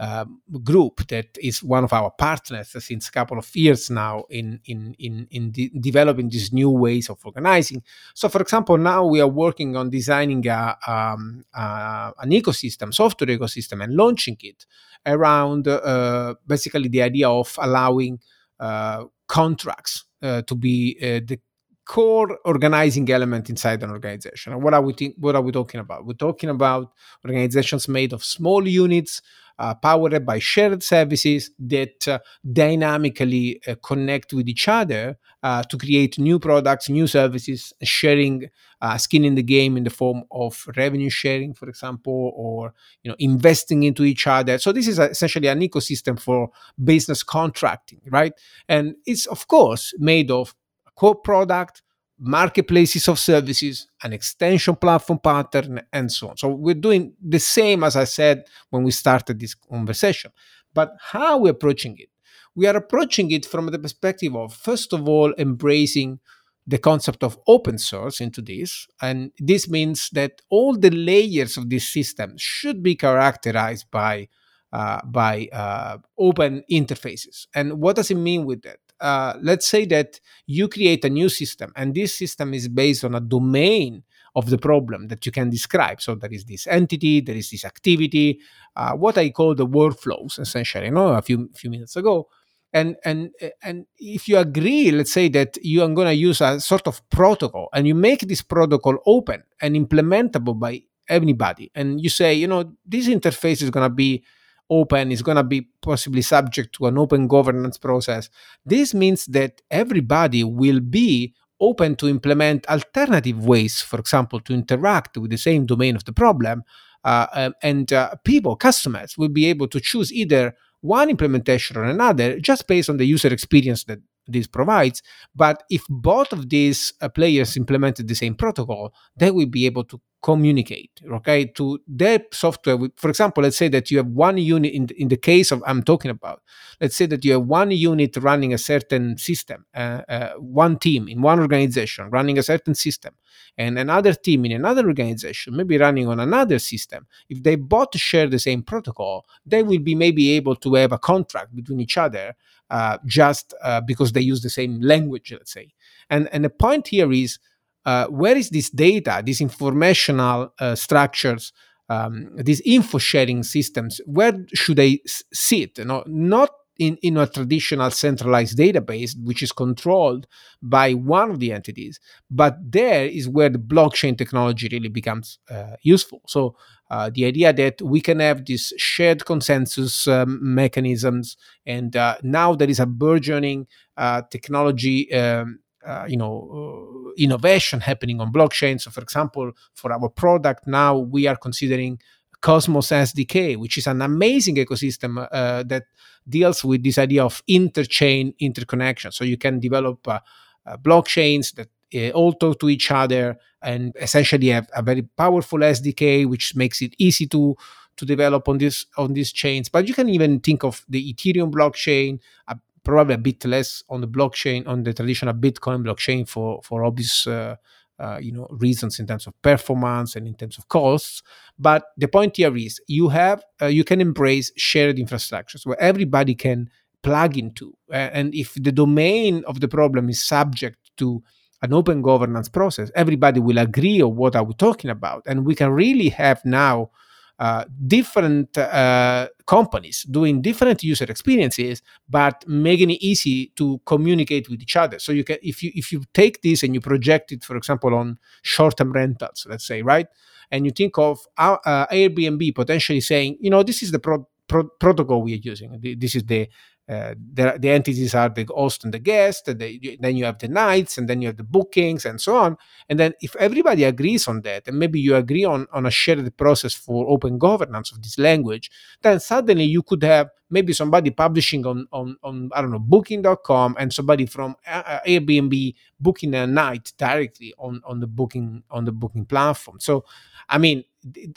um, 0.00 0.40
group 0.62 1.06
that 1.08 1.26
is 1.42 1.62
one 1.62 1.84
of 1.84 1.92
our 1.92 2.10
partners 2.10 2.74
since 2.78 3.08
a 3.08 3.12
couple 3.12 3.38
of 3.38 3.56
years 3.56 3.90
now 3.90 4.24
in 4.30 4.60
in 4.66 4.94
in, 4.98 5.26
in 5.30 5.50
de- 5.50 5.70
developing 5.80 6.28
these 6.28 6.52
new 6.52 6.70
ways 6.70 7.10
of 7.10 7.18
organizing. 7.24 7.82
So, 8.14 8.28
for 8.28 8.40
example, 8.40 8.78
now 8.78 9.04
we 9.04 9.20
are 9.20 9.28
working 9.28 9.76
on 9.76 9.90
designing 9.90 10.46
a, 10.46 10.76
um, 10.86 11.44
uh, 11.54 12.12
an 12.20 12.30
ecosystem, 12.30 12.94
software 12.94 13.36
ecosystem, 13.36 13.82
and 13.82 13.94
launching 13.94 14.36
it 14.40 14.66
around 15.04 15.66
uh, 15.66 16.34
basically 16.46 16.88
the 16.88 17.02
idea 17.02 17.28
of 17.28 17.54
allowing 17.58 18.20
uh, 18.60 19.04
contracts 19.26 20.04
uh, 20.22 20.42
to 20.42 20.54
be 20.54 20.96
uh, 21.02 21.20
the 21.26 21.40
core 21.88 22.38
organizing 22.44 23.10
element 23.10 23.48
inside 23.48 23.82
an 23.82 23.90
organization. 23.90 24.52
And 24.52 24.62
what 24.62 24.74
are 24.74 24.82
we 24.82 24.92
what 25.16 25.34
are 25.34 25.42
we 25.42 25.52
talking 25.52 25.80
about? 25.80 26.04
We're 26.04 26.12
talking 26.12 26.50
about 26.50 26.92
organizations 27.24 27.88
made 27.88 28.12
of 28.12 28.22
small 28.22 28.68
units 28.68 29.22
uh, 29.58 29.74
powered 29.74 30.24
by 30.24 30.38
shared 30.38 30.82
services 30.82 31.50
that 31.58 32.06
uh, 32.06 32.18
dynamically 32.52 33.60
uh, 33.66 33.74
connect 33.82 34.32
with 34.34 34.48
each 34.48 34.68
other 34.68 35.18
uh, 35.42 35.62
to 35.64 35.76
create 35.78 36.18
new 36.18 36.38
products, 36.38 36.90
new 36.90 37.06
services, 37.06 37.72
sharing 37.82 38.48
uh, 38.82 38.98
skin 38.98 39.24
in 39.24 39.34
the 39.34 39.42
game 39.42 39.76
in 39.78 39.84
the 39.84 39.90
form 39.90 40.22
of 40.30 40.64
revenue 40.76 41.10
sharing, 41.10 41.54
for 41.54 41.68
example, 41.70 42.32
or 42.36 42.74
you 43.02 43.10
know 43.10 43.16
investing 43.18 43.82
into 43.82 44.04
each 44.04 44.26
other. 44.26 44.58
So 44.58 44.72
this 44.72 44.86
is 44.86 44.98
essentially 44.98 45.48
an 45.48 45.60
ecosystem 45.60 46.20
for 46.20 46.50
business 46.84 47.22
contracting, 47.22 48.02
right? 48.10 48.34
And 48.68 48.94
it's 49.06 49.24
of 49.24 49.48
course 49.48 49.94
made 49.98 50.30
of 50.30 50.54
core 50.98 51.14
product, 51.14 51.82
marketplaces 52.18 53.06
of 53.08 53.18
services, 53.18 53.86
an 54.02 54.12
extension 54.12 54.74
platform 54.74 55.20
pattern, 55.20 55.80
and 55.92 56.10
so 56.10 56.30
on. 56.30 56.36
So 56.36 56.48
we're 56.48 56.74
doing 56.74 57.12
the 57.22 57.38
same 57.38 57.84
as 57.84 57.94
I 57.94 58.04
said 58.04 58.44
when 58.70 58.82
we 58.82 58.90
started 58.90 59.38
this 59.38 59.54
conversation. 59.54 60.32
But 60.74 60.90
how 61.12 61.38
we're 61.38 61.52
approaching 61.52 61.96
it? 61.98 62.08
We 62.56 62.66
are 62.66 62.76
approaching 62.76 63.30
it 63.30 63.46
from 63.46 63.66
the 63.66 63.78
perspective 63.78 64.34
of, 64.34 64.52
first 64.52 64.92
of 64.92 65.08
all, 65.08 65.32
embracing 65.38 66.18
the 66.66 66.78
concept 66.78 67.22
of 67.22 67.38
open 67.46 67.78
source 67.78 68.20
into 68.20 68.42
this. 68.42 68.88
And 69.00 69.30
this 69.38 69.68
means 69.68 70.10
that 70.10 70.42
all 70.50 70.76
the 70.76 70.90
layers 70.90 71.56
of 71.56 71.70
this 71.70 71.88
system 71.88 72.34
should 72.36 72.82
be 72.82 72.96
characterized 72.96 73.86
by 73.90 74.28
uh, 74.70 75.00
by 75.06 75.48
uh, 75.50 75.96
open 76.18 76.62
interfaces. 76.70 77.46
And 77.54 77.80
what 77.80 77.96
does 77.96 78.10
it 78.10 78.16
mean 78.16 78.44
with 78.44 78.60
that? 78.62 78.80
Uh, 79.00 79.34
let's 79.40 79.66
say 79.66 79.86
that 79.86 80.20
you 80.46 80.68
create 80.68 81.04
a 81.04 81.10
new 81.10 81.28
system, 81.28 81.72
and 81.76 81.94
this 81.94 82.16
system 82.16 82.54
is 82.54 82.68
based 82.68 83.04
on 83.04 83.14
a 83.14 83.20
domain 83.20 84.02
of 84.34 84.50
the 84.50 84.58
problem 84.58 85.08
that 85.08 85.24
you 85.26 85.32
can 85.32 85.50
describe. 85.50 86.00
So 86.00 86.14
there 86.14 86.32
is 86.32 86.44
this 86.44 86.66
entity, 86.66 87.20
there 87.20 87.36
is 87.36 87.50
this 87.50 87.64
activity, 87.64 88.40
uh, 88.76 88.92
what 88.92 89.18
I 89.18 89.30
call 89.30 89.54
the 89.54 89.66
workflows, 89.66 90.38
essentially. 90.38 90.86
You 90.86 90.92
know, 90.92 91.08
a 91.14 91.22
few 91.22 91.48
few 91.54 91.70
minutes 91.70 91.96
ago, 91.96 92.28
and 92.72 92.96
and 93.04 93.30
and 93.62 93.86
if 93.98 94.28
you 94.28 94.38
agree, 94.38 94.90
let's 94.90 95.12
say 95.12 95.28
that 95.30 95.58
you 95.62 95.82
are 95.82 95.88
going 95.88 96.08
to 96.08 96.14
use 96.14 96.40
a 96.40 96.60
sort 96.60 96.86
of 96.86 97.08
protocol, 97.10 97.68
and 97.72 97.86
you 97.86 97.94
make 97.94 98.26
this 98.28 98.42
protocol 98.42 98.98
open 99.06 99.42
and 99.60 99.76
implementable 99.76 100.58
by 100.58 100.82
anybody, 101.08 101.70
and 101.74 102.00
you 102.00 102.10
say, 102.10 102.34
you 102.34 102.46
know, 102.46 102.72
this 102.84 103.08
interface 103.08 103.62
is 103.62 103.70
going 103.70 103.88
to 103.88 103.94
be 103.94 104.22
open 104.70 105.12
is 105.12 105.22
going 105.22 105.36
to 105.36 105.44
be 105.44 105.68
possibly 105.82 106.22
subject 106.22 106.74
to 106.74 106.86
an 106.86 106.98
open 106.98 107.26
governance 107.26 107.78
process. 107.78 108.28
This 108.64 108.94
means 108.94 109.26
that 109.26 109.62
everybody 109.70 110.44
will 110.44 110.80
be 110.80 111.34
open 111.60 111.96
to 111.96 112.08
implement 112.08 112.68
alternative 112.68 113.44
ways, 113.44 113.80
for 113.80 113.98
example, 113.98 114.40
to 114.40 114.54
interact 114.54 115.16
with 115.16 115.30
the 115.30 115.38
same 115.38 115.66
domain 115.66 115.96
of 115.96 116.04
the 116.04 116.12
problem. 116.12 116.62
Uh, 117.04 117.26
um, 117.32 117.54
and 117.62 117.92
uh, 117.92 118.14
people, 118.24 118.56
customers, 118.56 119.16
will 119.16 119.28
be 119.28 119.46
able 119.46 119.68
to 119.68 119.80
choose 119.80 120.12
either 120.12 120.54
one 120.80 121.10
implementation 121.10 121.76
or 121.76 121.84
another 121.84 122.38
just 122.38 122.66
based 122.68 122.88
on 122.88 122.96
the 122.96 123.04
user 123.04 123.32
experience 123.32 123.84
that 123.84 123.98
this 124.26 124.46
provides. 124.46 125.02
But 125.34 125.62
if 125.70 125.82
both 125.88 126.32
of 126.32 126.50
these 126.50 126.92
uh, 127.00 127.08
players 127.08 127.56
implemented 127.56 128.06
the 128.08 128.14
same 128.14 128.34
protocol, 128.34 128.92
they 129.16 129.30
will 129.30 129.46
be 129.46 129.66
able 129.66 129.84
to 129.84 130.00
communicate 130.22 130.90
okay? 131.12 131.46
To 131.46 131.78
their 131.86 132.20
software 132.32 132.78
for 132.96 133.10
example 133.10 133.42
let's 133.42 133.56
say 133.56 133.68
that 133.68 133.90
you 133.90 133.98
have 133.98 134.08
one 134.08 134.38
unit 134.38 134.72
in, 134.72 134.88
in 134.96 135.08
the 135.08 135.16
case 135.16 135.52
of 135.52 135.62
i'm 135.66 135.82
talking 135.82 136.10
about 136.10 136.42
let's 136.80 136.96
say 136.96 137.06
that 137.06 137.24
you 137.24 137.32
have 137.32 137.42
one 137.42 137.70
unit 137.70 138.16
running 138.16 138.52
a 138.52 138.58
certain 138.58 139.16
system 139.16 139.64
uh, 139.74 140.02
uh, 140.08 140.32
one 140.34 140.78
team 140.78 141.08
in 141.08 141.22
one 141.22 141.38
organization 141.38 142.10
running 142.10 142.38
a 142.38 142.42
certain 142.42 142.74
system 142.74 143.14
and 143.56 143.78
another 143.78 144.14
team 144.14 144.44
in 144.44 144.52
another 144.52 144.86
organization 144.86 145.56
maybe 145.56 145.76
running 145.78 146.08
on 146.08 146.20
another 146.20 146.58
system. 146.58 147.06
If 147.28 147.42
they 147.42 147.56
both 147.56 147.96
share 147.96 148.28
the 148.28 148.38
same 148.38 148.62
protocol 148.62 149.26
they 149.44 149.62
will 149.62 149.80
be 149.80 149.94
maybe 149.94 150.30
able 150.32 150.56
to 150.56 150.74
have 150.74 150.92
a 150.92 150.98
contract 150.98 151.54
between 151.54 151.80
each 151.80 151.98
other 151.98 152.34
uh, 152.70 152.98
just 153.06 153.54
uh, 153.62 153.80
because 153.80 154.12
they 154.12 154.20
use 154.20 154.42
the 154.42 154.50
same 154.50 154.80
language 154.80 155.32
let's 155.32 155.52
say. 155.52 155.72
And 156.10 156.28
and 156.32 156.44
the 156.44 156.50
point 156.50 156.88
here 156.88 157.12
is 157.12 157.38
uh, 157.84 158.06
where 158.06 158.36
is 158.36 158.50
this 158.50 158.70
data, 158.70 159.22
these 159.24 159.40
informational 159.40 160.52
uh, 160.58 160.74
structures, 160.74 161.52
um, 161.88 162.30
these 162.36 162.60
info 162.62 162.98
sharing 162.98 163.42
systems, 163.42 164.00
where 164.04 164.44
should 164.54 164.76
they 164.76 165.00
s- 165.06 165.22
sit? 165.32 165.78
You 165.78 165.84
know, 165.86 166.04
not 166.06 166.50
in, 166.78 166.96
in 167.02 167.16
a 167.16 167.26
traditional 167.26 167.90
centralized 167.90 168.56
database, 168.58 169.12
which 169.24 169.42
is 169.42 169.50
controlled 169.52 170.26
by 170.62 170.92
one 170.92 171.30
of 171.30 171.40
the 171.40 171.52
entities, 171.52 171.98
but 172.30 172.56
there 172.60 173.06
is 173.06 173.28
where 173.28 173.48
the 173.48 173.58
blockchain 173.58 174.16
technology 174.16 174.68
really 174.70 174.88
becomes 174.88 175.38
uh, 175.50 175.74
useful. 175.82 176.20
So 176.26 176.56
uh, 176.90 177.10
the 177.12 177.24
idea 177.24 177.52
that 177.52 177.82
we 177.82 178.00
can 178.00 178.20
have 178.20 178.44
these 178.44 178.72
shared 178.76 179.24
consensus 179.24 180.06
um, 180.06 180.38
mechanisms, 180.42 181.36
and 181.66 181.96
uh, 181.96 182.16
now 182.22 182.54
there 182.54 182.70
is 182.70 182.80
a 182.80 182.86
burgeoning 182.86 183.66
uh, 183.96 184.22
technology 184.30 185.12
um, 185.12 185.58
uh, 185.84 186.06
you 186.08 186.16
know 186.16 186.34
uh, 186.52 187.10
innovation 187.16 187.80
happening 187.80 188.20
on 188.20 188.32
blockchain. 188.32 188.80
So, 188.80 188.90
for 188.90 189.00
example, 189.00 189.52
for 189.74 189.92
our 189.92 190.08
product 190.08 190.66
now, 190.66 190.96
we 190.96 191.26
are 191.26 191.36
considering 191.36 192.00
Cosmos 192.40 192.88
SDK, 192.88 193.56
which 193.56 193.78
is 193.78 193.86
an 193.86 194.02
amazing 194.02 194.56
ecosystem 194.56 195.26
uh, 195.32 195.62
that 195.64 195.84
deals 196.28 196.64
with 196.64 196.82
this 196.84 196.98
idea 196.98 197.24
of 197.24 197.42
interchain 197.48 198.34
interconnection. 198.38 199.12
So 199.12 199.24
you 199.24 199.36
can 199.36 199.58
develop 199.60 200.06
uh, 200.06 200.20
uh, 200.66 200.76
blockchains 200.76 201.54
that 201.54 201.68
uh, 201.94 202.10
all 202.16 202.32
talk 202.32 202.60
to 202.60 202.68
each 202.68 202.90
other 202.90 203.38
and 203.62 203.96
essentially 204.00 204.48
have 204.48 204.68
a 204.74 204.82
very 204.82 205.02
powerful 205.02 205.58
SDK, 205.58 206.28
which 206.28 206.54
makes 206.54 206.82
it 206.82 206.94
easy 206.98 207.26
to 207.28 207.56
to 207.96 208.06
develop 208.06 208.48
on 208.48 208.58
this 208.58 208.86
on 208.96 209.12
these 209.12 209.32
chains. 209.32 209.68
But 209.68 209.88
you 209.88 209.94
can 209.94 210.08
even 210.08 210.38
think 210.38 210.62
of 210.62 210.84
the 210.88 211.12
Ethereum 211.12 211.50
blockchain, 211.50 212.20
a 212.46 212.56
probably 212.88 213.14
a 213.14 213.18
bit 213.18 213.44
less 213.44 213.82
on 213.90 214.00
the 214.00 214.08
blockchain, 214.08 214.66
on 214.66 214.82
the 214.82 214.94
traditional 214.94 215.34
Bitcoin 215.34 215.84
blockchain 215.84 216.26
for 216.26 216.60
for 216.62 216.84
obvious 216.84 217.26
uh, 217.26 217.56
uh, 217.98 218.18
you 218.20 218.32
know 218.32 218.46
reasons 218.50 218.98
in 218.98 219.06
terms 219.06 219.26
of 219.26 219.40
performance 219.42 220.16
and 220.16 220.26
in 220.26 220.34
terms 220.34 220.56
of 220.56 220.68
costs. 220.68 221.22
But 221.58 221.84
the 221.98 222.08
point 222.08 222.36
here 222.36 222.56
is 222.56 222.80
you 222.86 223.08
have 223.10 223.44
uh, 223.60 223.66
you 223.66 223.84
can 223.84 224.00
embrace 224.00 224.50
shared 224.56 224.96
infrastructures 224.96 225.66
where 225.66 225.80
everybody 225.80 226.34
can 226.34 226.70
plug 227.02 227.36
into, 227.36 227.74
and 227.90 228.34
if 228.34 228.54
the 228.54 228.72
domain 228.72 229.44
of 229.46 229.60
the 229.60 229.68
problem 229.68 230.08
is 230.08 230.22
subject 230.22 230.78
to 230.96 231.22
an 231.60 231.74
open 231.74 232.00
governance 232.02 232.48
process, 232.48 232.90
everybody 232.94 233.40
will 233.40 233.58
agree 233.58 234.00
on 234.00 234.16
what 234.16 234.34
are 234.34 234.44
we 234.44 234.54
talking 234.54 234.90
about, 234.90 235.22
and 235.26 235.44
we 235.44 235.54
can 235.54 235.70
really 235.70 236.08
have 236.08 236.42
now 236.44 236.90
uh, 237.38 237.64
different 237.86 238.56
uh, 238.58 239.28
companies 239.46 240.04
doing 240.10 240.42
different 240.42 240.82
user 240.82 241.04
experiences, 241.04 241.82
but 242.08 242.44
making 242.48 242.90
it 242.90 243.00
easy 243.00 243.52
to 243.54 243.80
communicate 243.86 244.48
with 244.50 244.60
each 244.60 244.76
other. 244.76 244.98
So 244.98 245.12
you 245.12 245.24
can, 245.24 245.38
if 245.42 245.62
you 245.62 245.70
if 245.74 245.92
you 245.92 246.02
take 246.12 246.42
this 246.42 246.62
and 246.62 246.74
you 246.74 246.80
project 246.80 247.32
it, 247.32 247.44
for 247.44 247.56
example, 247.56 247.94
on 247.94 248.18
short-term 248.42 248.92
rentals, 248.92 249.46
let's 249.48 249.66
say, 249.66 249.82
right, 249.82 250.08
and 250.50 250.64
you 250.64 250.72
think 250.72 250.98
of 250.98 251.20
uh, 251.36 251.86
Airbnb 251.86 252.54
potentially 252.54 253.00
saying, 253.00 253.38
you 253.40 253.50
know, 253.50 253.62
this 253.62 253.82
is 253.82 253.92
the 253.92 253.98
pro- 253.98 254.28
pro- 254.48 254.68
protocol 254.80 255.22
we 255.22 255.34
are 255.34 255.36
using. 255.36 255.78
This 255.98 256.14
is 256.14 256.24
the 256.24 256.48
uh, 256.88 257.14
the, 257.34 257.56
the, 257.58 257.68
entities 257.68 258.14
are 258.14 258.30
the 258.30 258.44
host 258.44 258.82
and 258.82 258.94
the 258.94 258.98
guest, 258.98 259.46
and 259.48 259.60
the, 259.60 259.98
then 260.00 260.16
you 260.16 260.24
have 260.24 260.38
the 260.38 260.48
nights, 260.48 260.96
and 260.96 261.06
then 261.06 261.20
you 261.20 261.28
have 261.28 261.36
the 261.36 261.44
bookings, 261.44 262.06
and 262.06 262.18
so 262.18 262.36
on. 262.36 262.56
And 262.88 262.98
then 262.98 263.12
if 263.20 263.36
everybody 263.36 263.84
agrees 263.84 264.26
on 264.26 264.40
that, 264.42 264.66
and 264.66 264.78
maybe 264.78 264.98
you 264.98 265.14
agree 265.14 265.44
on, 265.44 265.66
on 265.72 265.84
a 265.84 265.90
shared 265.90 266.34
process 266.38 266.72
for 266.72 267.06
open 267.08 267.36
governance 267.36 267.92
of 267.92 268.02
this 268.02 268.18
language, 268.18 268.70
then 269.02 269.20
suddenly 269.20 269.64
you 269.64 269.82
could 269.82 270.02
have 270.02 270.30
maybe 270.50 270.72
somebody 270.72 271.10
publishing 271.10 271.66
on, 271.66 271.86
on, 271.92 272.16
on 272.22 272.50
I 272.54 272.62
don't 272.62 272.70
know, 272.70 272.78
booking.com 272.78 273.76
and 273.78 273.92
somebody 273.92 274.24
from 274.24 274.56
Airbnb 274.66 275.74
booking 276.00 276.34
a 276.34 276.46
night 276.46 276.92
directly 276.96 277.52
on, 277.58 277.82
on 277.84 278.00
the 278.00 278.06
booking 278.06 278.62
on 278.70 278.86
the 278.86 278.92
booking 278.92 279.26
platform. 279.26 279.78
So 279.80 280.04
I 280.48 280.56
mean, 280.56 280.84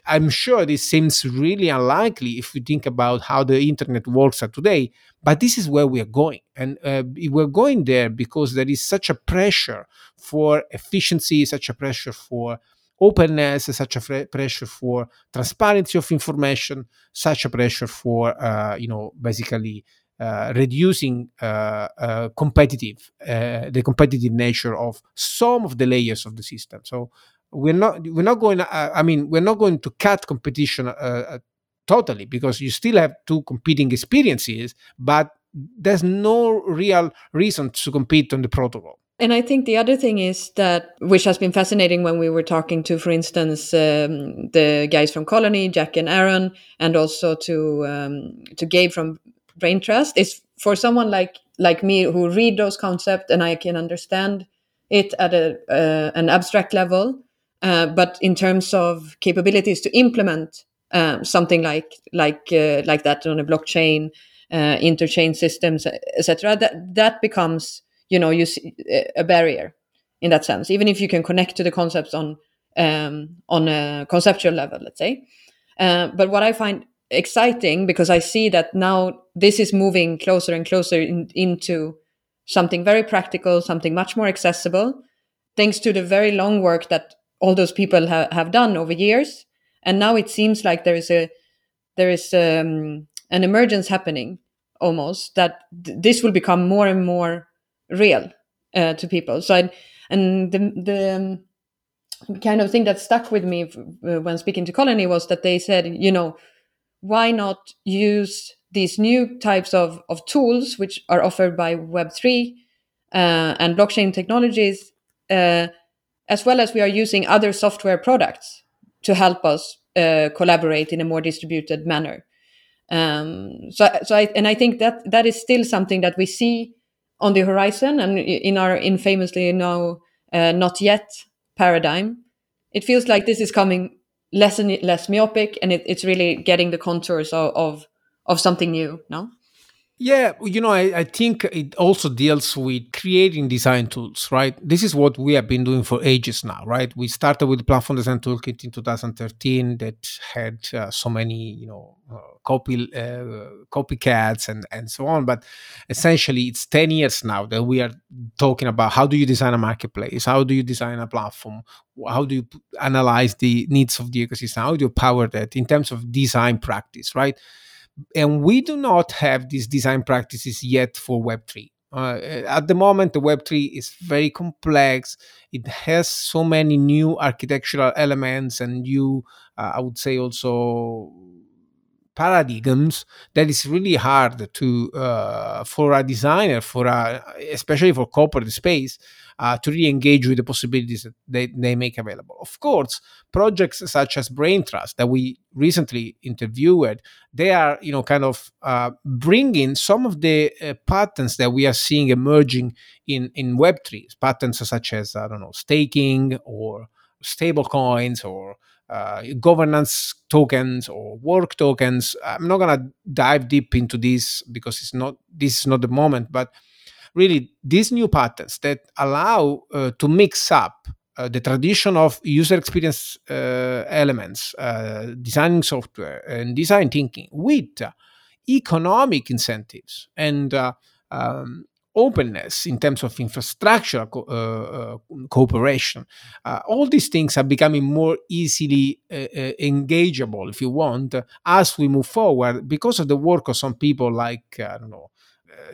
I'm 0.07 0.29
sure 0.29 0.65
this 0.65 0.89
seems 0.89 1.23
really 1.23 1.69
unlikely 1.69 2.31
if 2.39 2.53
we 2.53 2.61
think 2.61 2.85
about 2.85 3.21
how 3.21 3.43
the 3.43 3.61
internet 3.69 4.07
works 4.07 4.39
today, 4.51 4.91
but 5.21 5.39
this 5.39 5.57
is 5.57 5.69
where 5.69 5.85
we 5.85 6.01
are 6.01 6.05
going. 6.05 6.39
And 6.55 6.77
uh, 6.83 7.03
we're 7.29 7.45
going 7.45 7.85
there 7.85 8.09
because 8.09 8.53
there 8.55 8.67
is 8.67 8.81
such 8.81 9.09
a 9.09 9.15
pressure 9.15 9.87
for 10.17 10.63
efficiency, 10.71 11.45
such 11.45 11.69
a 11.69 11.73
pressure 11.75 12.11
for 12.11 12.59
openness, 12.99 13.65
such 13.65 13.95
a 13.95 14.01
fre- 14.01 14.23
pressure 14.31 14.65
for 14.65 15.09
transparency 15.31 15.97
of 15.97 16.11
information, 16.11 16.85
such 17.13 17.45
a 17.45 17.49
pressure 17.49 17.87
for, 17.87 18.41
uh, 18.43 18.75
you 18.75 18.87
know, 18.87 19.13
basically 19.21 19.85
uh, 20.19 20.53
reducing 20.55 21.29
uh, 21.41 21.87
uh, 21.97 22.29
competitive 22.37 23.11
uh, 23.27 23.69
the 23.71 23.81
competitive 23.83 24.31
nature 24.31 24.75
of 24.77 25.01
some 25.15 25.65
of 25.65 25.77
the 25.77 25.85
layers 25.85 26.25
of 26.27 26.35
the 26.35 26.43
system. 26.43 26.81
So 26.83 27.09
we're 27.51 27.73
not 27.73 28.05
we're 28.07 28.21
not 28.21 28.39
going 28.39 28.61
uh, 28.61 28.91
i 28.93 29.03
mean 29.03 29.29
we're 29.29 29.41
not 29.41 29.57
going 29.57 29.79
to 29.79 29.89
cut 29.91 30.25
competition 30.27 30.87
uh, 30.87 30.91
uh, 30.91 31.39
totally 31.87 32.25
because 32.25 32.61
you 32.61 32.71
still 32.71 32.97
have 32.97 33.13
two 33.25 33.41
competing 33.43 33.91
experiences 33.91 34.75
but 34.97 35.31
there's 35.53 36.03
no 36.03 36.61
real 36.63 37.11
reason 37.33 37.69
to 37.71 37.91
compete 37.91 38.33
on 38.33 38.41
the 38.41 38.49
protocol. 38.49 38.99
And 39.19 39.33
I 39.33 39.41
think 39.41 39.65
the 39.65 39.77
other 39.77 39.95
thing 39.95 40.17
is 40.17 40.51
that, 40.55 40.95
which 40.99 41.25
has 41.25 41.37
been 41.37 41.51
fascinating 41.51 42.01
when 42.01 42.17
we 42.17 42.29
were 42.29 42.41
talking 42.41 42.81
to, 42.83 42.97
for 42.97 43.11
instance, 43.11 43.71
um, 43.73 44.49
the 44.49 44.87
guys 44.89 45.13
from 45.13 45.25
Colony, 45.25 45.69
Jack 45.69 45.95
and 45.95 46.09
Aaron, 46.09 46.51
and 46.79 46.95
also 46.95 47.35
to 47.35 47.85
um, 47.85 48.43
to 48.57 48.65
Gabe 48.65 48.91
from 48.91 49.19
Braintrust, 49.59 50.13
is 50.15 50.41
for 50.57 50.75
someone 50.75 51.11
like 51.11 51.37
like 51.59 51.83
me 51.83 52.01
who 52.03 52.31
read 52.31 52.57
those 52.57 52.77
concepts 52.77 53.29
and 53.29 53.43
I 53.43 53.55
can 53.55 53.75
understand 53.75 54.47
it 54.89 55.13
at 55.19 55.35
a 55.35 55.59
uh, 55.69 56.11
an 56.15 56.27
abstract 56.29 56.73
level, 56.73 57.19
uh, 57.61 57.87
but 57.87 58.17
in 58.21 58.35
terms 58.35 58.73
of 58.73 59.17
capabilities 59.19 59.81
to 59.81 59.97
implement 59.97 60.63
um, 60.91 61.23
something 61.23 61.61
like 61.61 61.93
like 62.13 62.47
uh, 62.51 62.81
like 62.85 63.03
that 63.03 63.25
on 63.25 63.39
a 63.39 63.45
blockchain, 63.45 64.09
uh, 64.51 64.77
interchain 64.77 65.35
systems, 65.35 65.85
etc., 66.17 66.55
that 66.57 66.95
that 66.95 67.21
becomes 67.21 67.81
you 68.09 68.19
know 68.19 68.29
you 68.29 68.45
see 68.45 68.75
a 69.15 69.23
barrier 69.23 69.75
in 70.21 70.31
that 70.31 70.45
sense. 70.45 70.69
Even 70.69 70.87
if 70.87 70.99
you 70.99 71.07
can 71.07 71.23
connect 71.23 71.55
to 71.55 71.63
the 71.63 71.71
concepts 71.71 72.13
on 72.13 72.37
um, 72.77 73.37
on 73.49 73.67
a 73.67 74.05
conceptual 74.09 74.53
level, 74.53 74.79
let's 74.81 74.97
say. 74.99 75.23
Uh, 75.79 76.07
but 76.07 76.29
what 76.29 76.43
I 76.43 76.53
find 76.53 76.85
exciting 77.09 77.85
because 77.85 78.09
I 78.09 78.19
see 78.19 78.49
that 78.49 78.73
now 78.73 79.21
this 79.35 79.59
is 79.59 79.73
moving 79.73 80.17
closer 80.17 80.53
and 80.53 80.65
closer 80.65 81.01
in, 81.01 81.29
into 81.35 81.95
something 82.45 82.83
very 82.83 83.03
practical, 83.03 83.61
something 83.61 83.93
much 83.93 84.17
more 84.17 84.27
accessible, 84.27 85.01
thanks 85.55 85.79
to 85.79 85.93
the 85.93 86.03
very 86.03 86.31
long 86.31 86.61
work 86.61 86.89
that 86.89 87.15
all 87.41 87.55
those 87.55 87.71
people 87.71 88.07
ha- 88.07 88.29
have 88.31 88.51
done 88.51 88.77
over 88.77 88.93
years 88.93 89.45
and 89.83 89.99
now 89.99 90.15
it 90.15 90.29
seems 90.29 90.63
like 90.65 90.83
there 90.83 90.95
is 90.95 91.11
a 91.11 91.29
there 91.97 92.09
is 92.09 92.33
um, 92.33 93.07
an 93.29 93.43
emergence 93.43 93.87
happening 93.87 94.39
almost 94.79 95.35
that 95.35 95.61
th- 95.83 95.97
this 96.01 96.23
will 96.23 96.31
become 96.31 96.67
more 96.67 96.87
and 96.87 97.05
more 97.05 97.47
real 97.89 98.31
uh, 98.75 98.93
to 98.95 99.07
people. 99.07 99.41
So, 99.41 99.55
I, 99.55 99.71
and 100.09 100.51
the 100.51 100.59
the 100.83 101.15
um, 101.15 102.39
kind 102.41 102.61
of 102.61 102.71
thing 102.71 102.83
that 102.85 102.99
stuck 102.99 103.31
with 103.31 103.43
me 103.43 103.63
uh, 104.07 104.21
when 104.21 104.37
speaking 104.37 104.65
to 104.65 104.71
Colony 104.71 105.07
was 105.07 105.27
that 105.27 105.43
they 105.43 105.59
said, 105.59 105.87
you 105.87 106.11
know, 106.11 106.37
why 107.01 107.31
not 107.31 107.73
use 107.85 108.53
these 108.71 108.99
new 108.99 109.39
types 109.39 109.73
of, 109.73 110.01
of 110.09 110.25
tools 110.27 110.79
which 110.79 111.03
are 111.09 111.23
offered 111.23 111.57
by 111.57 111.75
Web3 111.75 112.55
uh, 113.13 113.55
and 113.59 113.77
blockchain 113.77 114.13
technologies, 114.13 114.91
uh, 115.29 115.67
as 116.31 116.45
well 116.45 116.61
as 116.61 116.73
we 116.73 116.81
are 116.81 116.87
using 117.01 117.27
other 117.27 117.51
software 117.53 117.97
products 117.97 118.63
to 119.03 119.13
help 119.13 119.43
us 119.43 119.77
uh, 119.97 120.29
collaborate 120.37 120.93
in 120.93 121.01
a 121.01 121.05
more 121.05 121.21
distributed 121.21 121.85
manner. 121.85 122.25
Um, 122.89 123.71
so, 123.71 123.89
so 124.03 124.15
I, 124.15 124.29
and 124.33 124.47
I 124.47 124.55
think 124.55 124.79
that 124.79 124.95
that 125.11 125.25
is 125.25 125.41
still 125.41 125.65
something 125.65 126.01
that 126.01 126.17
we 126.17 126.25
see 126.25 126.73
on 127.19 127.33
the 127.33 127.41
horizon, 127.41 127.99
and 127.99 128.17
in 128.17 128.57
our 128.57 128.77
infamously 128.77 129.51
now 129.51 129.99
uh, 130.33 130.53
not 130.53 130.81
yet 130.81 131.07
paradigm, 131.57 132.23
it 132.71 132.83
feels 132.83 133.07
like 133.07 133.25
this 133.25 133.41
is 133.41 133.51
coming 133.51 133.97
less 134.33 134.57
and 134.57 134.81
less 134.81 135.09
myopic, 135.09 135.59
and 135.61 135.73
it, 135.73 135.83
it's 135.85 136.05
really 136.05 136.35
getting 136.35 136.71
the 136.71 136.77
contours 136.77 137.33
of, 137.33 137.53
of 137.55 137.87
of 138.25 138.39
something 138.39 138.71
new. 138.71 138.99
No. 139.09 139.29
Yeah, 140.03 140.33
you 140.41 140.61
know, 140.61 140.71
I, 140.71 141.01
I, 141.01 141.03
think 141.03 141.43
it 141.43 141.75
also 141.75 142.09
deals 142.09 142.57
with 142.57 142.91
creating 142.91 143.49
design 143.49 143.85
tools, 143.85 144.29
right? 144.31 144.57
This 144.67 144.81
is 144.81 144.95
what 144.95 145.15
we 145.19 145.35
have 145.35 145.47
been 145.47 145.63
doing 145.63 145.83
for 145.83 146.03
ages 146.03 146.43
now, 146.43 146.63
right? 146.65 146.91
We 146.97 147.07
started 147.07 147.45
with 147.45 147.59
the 147.59 147.65
Platform 147.65 147.97
Design 147.97 148.17
Toolkit 148.17 148.63
in 148.63 148.71
2013 148.71 149.77
that 149.77 150.09
had 150.33 150.67
uh, 150.73 150.89
so 150.89 151.07
many, 151.11 151.53
you 151.53 151.67
know, 151.67 151.97
uh, 152.11 152.17
copy 152.43 152.91
uh, 152.95 153.51
copycats 153.71 154.49
and 154.49 154.65
and 154.71 154.89
so 154.89 155.05
on. 155.05 155.23
But 155.25 155.43
essentially, 155.87 156.45
it's 156.45 156.65
10 156.65 156.89
years 156.89 157.23
now 157.23 157.45
that 157.45 157.61
we 157.61 157.79
are 157.79 157.91
talking 158.39 158.69
about 158.69 158.93
how 158.93 159.05
do 159.05 159.15
you 159.15 159.27
design 159.27 159.53
a 159.53 159.59
marketplace, 159.59 160.25
how 160.25 160.43
do 160.43 160.55
you 160.55 160.63
design 160.63 160.97
a 160.97 161.05
platform, 161.05 161.61
how 162.09 162.25
do 162.25 162.33
you 162.33 162.47
analyze 162.81 163.35
the 163.35 163.67
needs 163.69 163.99
of 163.99 164.11
the 164.11 164.25
ecosystem, 164.25 164.63
how 164.63 164.75
do 164.75 164.83
you 164.83 164.89
power 164.89 165.27
that 165.27 165.55
in 165.55 165.67
terms 165.67 165.91
of 165.91 166.11
design 166.11 166.57
practice, 166.57 167.13
right? 167.13 167.37
And 168.15 168.41
we 168.41 168.61
do 168.61 168.77
not 168.77 169.11
have 169.13 169.49
these 169.49 169.67
design 169.67 170.03
practices 170.03 170.63
yet 170.63 170.97
for 170.97 171.23
Web3. 171.23 171.69
Uh, 171.93 172.19
at 172.47 172.67
the 172.67 172.73
moment, 172.73 173.11
the 173.13 173.19
Web3 173.19 173.77
is 173.77 173.93
very 174.01 174.29
complex. 174.29 175.17
It 175.51 175.67
has 175.67 176.07
so 176.07 176.43
many 176.43 176.77
new 176.77 177.17
architectural 177.19 177.91
elements 177.97 178.61
and 178.61 178.83
new, 178.83 179.23
uh, 179.57 179.73
I 179.75 179.81
would 179.81 179.97
say, 179.97 180.17
also 180.17 181.11
paradigms 182.15 183.05
that 183.33 183.49
is 183.49 183.65
really 183.65 183.95
hard 183.95 184.53
to 184.53 184.91
uh, 184.93 185.63
for 185.63 185.93
a 185.93 186.03
designer, 186.03 186.61
for 186.61 186.85
a, 186.85 187.23
especially 187.51 187.91
for 187.91 188.05
corporate 188.05 188.51
space, 188.51 188.97
uh, 189.41 189.57
to 189.57 189.71
really 189.71 189.87
engage 189.87 190.27
with 190.27 190.37
the 190.37 190.43
possibilities 190.43 191.01
that 191.01 191.15
they, 191.27 191.47
they 191.47 191.75
make 191.75 191.97
available. 191.97 192.37
Of 192.39 192.59
course, 192.59 193.01
projects 193.31 193.79
such 193.91 194.15
as 194.15 194.29
Braintrust 194.29 194.95
that 194.97 195.09
we 195.09 195.39
recently 195.55 196.15
interviewed, 196.21 197.01
they 197.33 197.49
are, 197.51 197.79
you 197.81 197.91
know, 197.91 198.03
kind 198.03 198.23
of 198.23 198.51
uh, 198.61 198.91
bringing 199.03 199.73
some 199.73 200.05
of 200.05 200.21
the 200.21 200.53
uh, 200.61 200.75
patterns 200.85 201.37
that 201.37 201.51
we 201.51 201.65
are 201.65 201.73
seeing 201.73 202.09
emerging 202.09 202.75
in, 203.07 203.31
in 203.33 203.57
Web3, 203.57 204.05
patterns 204.21 204.59
such 204.69 204.93
as, 204.93 205.15
I 205.15 205.27
don't 205.27 205.41
know, 205.41 205.51
staking 205.55 206.37
or 206.45 206.85
stable 207.23 207.65
coins 207.65 208.23
or 208.23 208.57
uh, 208.91 209.23
governance 209.39 210.13
tokens 210.29 210.87
or 210.87 211.17
work 211.17 211.55
tokens. 211.55 212.15
I'm 212.23 212.47
not 212.47 212.59
gonna 212.59 212.89
dive 213.11 213.47
deep 213.47 213.73
into 213.73 213.97
this 213.97 214.43
because 214.43 214.81
it's 214.81 214.93
not 214.93 215.15
this 215.35 215.61
is 215.61 215.67
not 215.67 215.81
the 215.81 215.87
moment, 215.87 216.31
but 216.31 216.53
really 217.13 217.51
these 217.63 217.91
new 217.91 218.07
patterns 218.07 218.59
that 218.63 218.79
allow 218.97 219.63
uh, 219.73 219.91
to 219.99 220.07
mix 220.07 220.51
up 220.51 220.87
uh, 221.17 221.27
the 221.27 221.39
tradition 221.41 221.97
of 221.97 222.19
user 222.23 222.55
experience 222.55 223.17
uh, 223.29 223.83
elements, 223.87 224.55
uh, 224.57 225.07
designing 225.21 225.63
software, 225.63 226.23
and 226.27 226.55
design 226.55 226.89
thinking 226.89 227.27
with 227.31 227.67
economic 228.49 229.29
incentives 229.29 230.07
and 230.17 230.53
uh, 230.53 230.73
um, 231.11 231.65
openness 231.95 232.65
in 232.65 232.79
terms 232.79 233.03
of 233.03 233.19
infrastructure 233.19 234.05
co- 234.05 234.25
uh, 234.29 234.95
uh, 235.13 235.27
cooperation. 235.29 236.05
Uh, 236.45 236.59
all 236.67 236.87
these 236.87 237.09
things 237.09 237.37
are 237.37 237.43
becoming 237.43 237.83
more 237.83 238.17
easily 238.29 238.99
engageable, 239.11 240.49
if 240.49 240.61
you 240.61 240.69
want, 240.69 241.15
as 241.45 241.77
we 241.77 241.87
move 241.87 242.07
forward 242.07 242.67
because 242.67 242.99
of 242.99 243.07
the 243.07 243.17
work 243.17 243.47
of 243.49 243.57
some 243.57 243.73
people 243.75 244.11
like, 244.11 244.59
I 244.59 244.77
don't 244.77 244.89
know, 244.89 245.11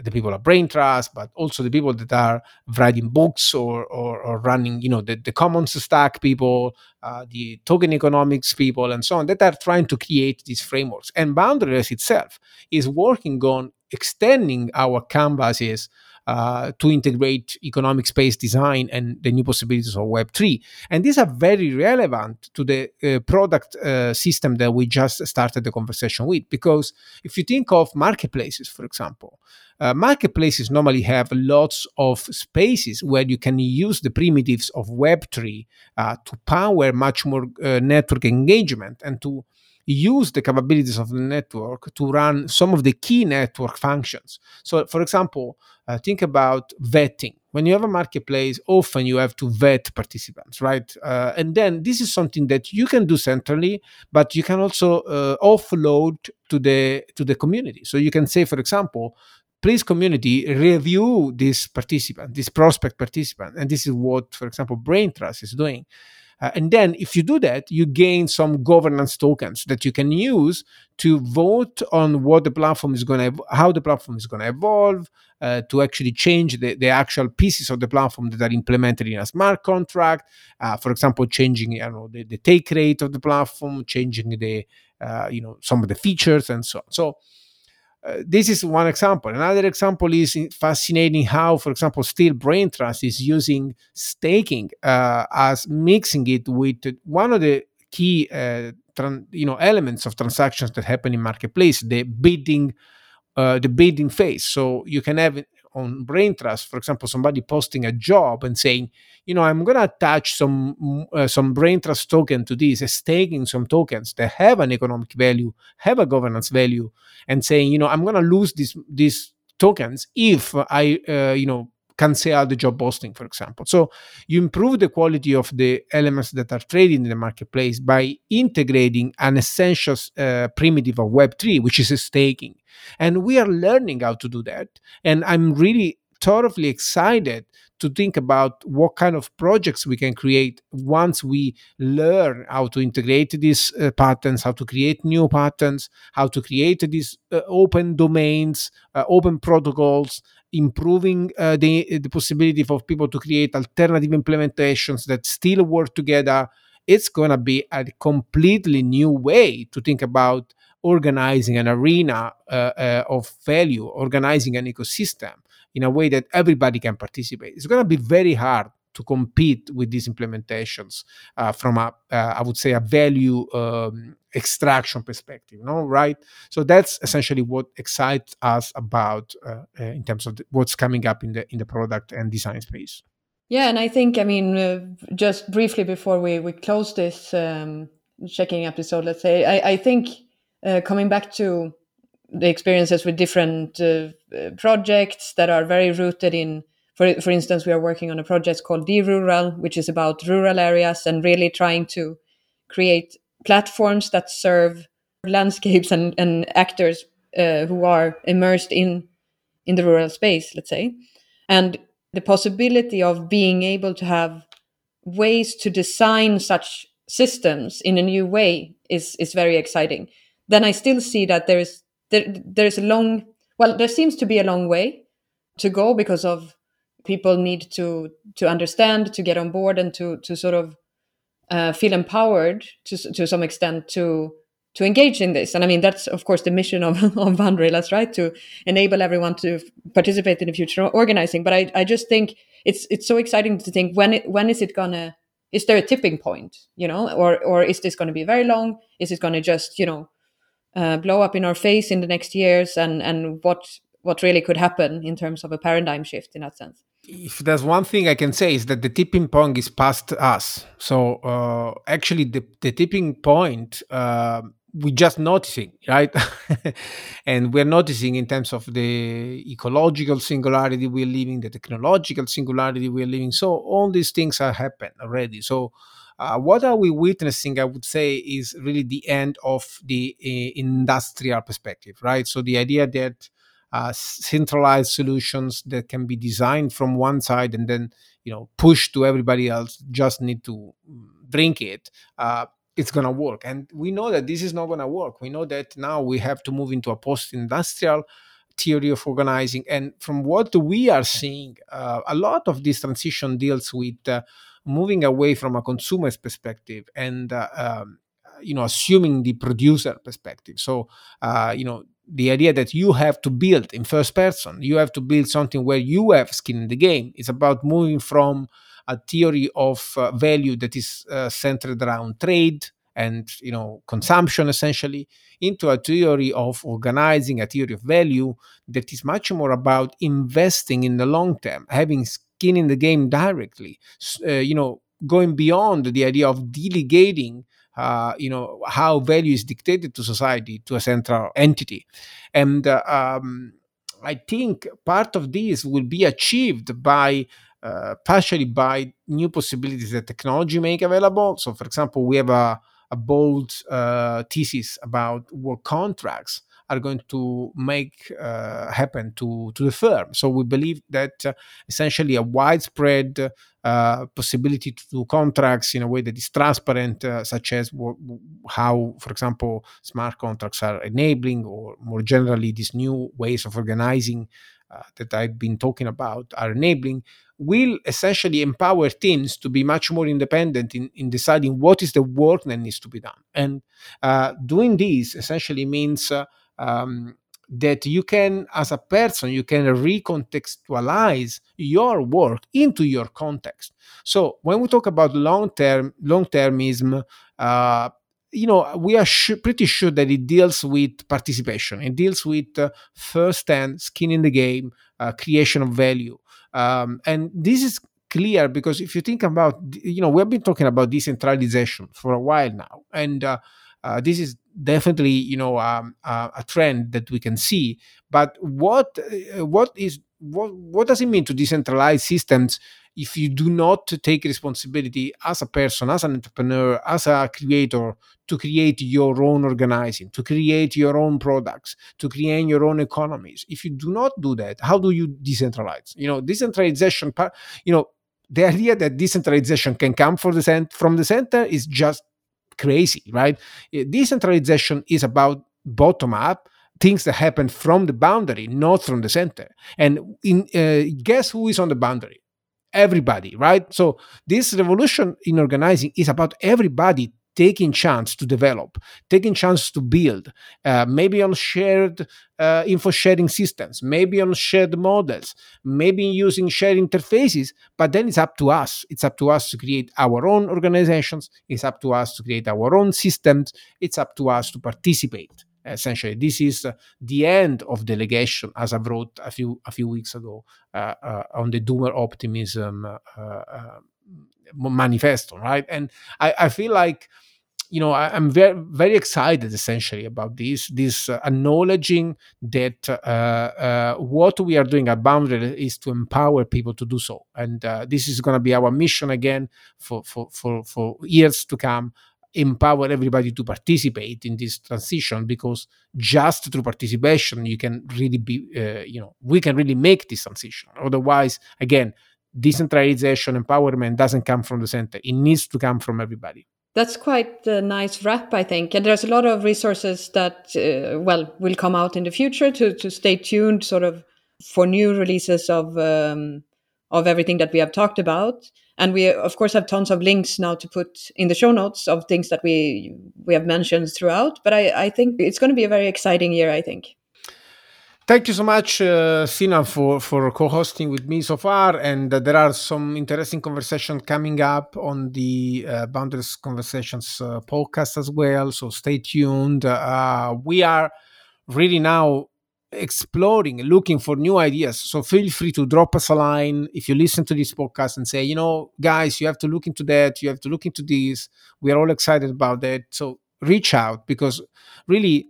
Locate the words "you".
4.81-4.89, 27.37-27.43, 33.21-33.37, 47.65-47.73, 49.05-49.17, 52.73-52.85, 54.35-54.43, 57.97-58.11, 67.15-67.23, 67.71-67.85, 69.83-69.91, 81.73-81.79, 85.31-85.41, 99.31-99.45, 104.87-105.01, 109.25-109.35, 117.71-117.79, 121.33-121.45, 124.27-124.41, 246.75-246.87, 249.79-249.85, 288.23-288.31, 308.41-308.53, 311.57-311.65, 312.73-312.93, 314.61-314.77, 315.77-316.11, 323.41-323.51, 334.49-334.55, 338.17-338.29, 387.85-388.03, 389.29-389.43, 398.31-398.47, 408.95-409.01, 409.83-410.01, 415.11-415.37, 423.15-423.29, 433.63-433.69, 434.89-435.09, 435.95-436.07, 437.65-437.73, 487.69-487.79, 507.45-507.57, 508.85-509.01, 538.29-538.33, 556.87-556.95, 558.23-558.35, 559.19-559.27, 560.21-560.29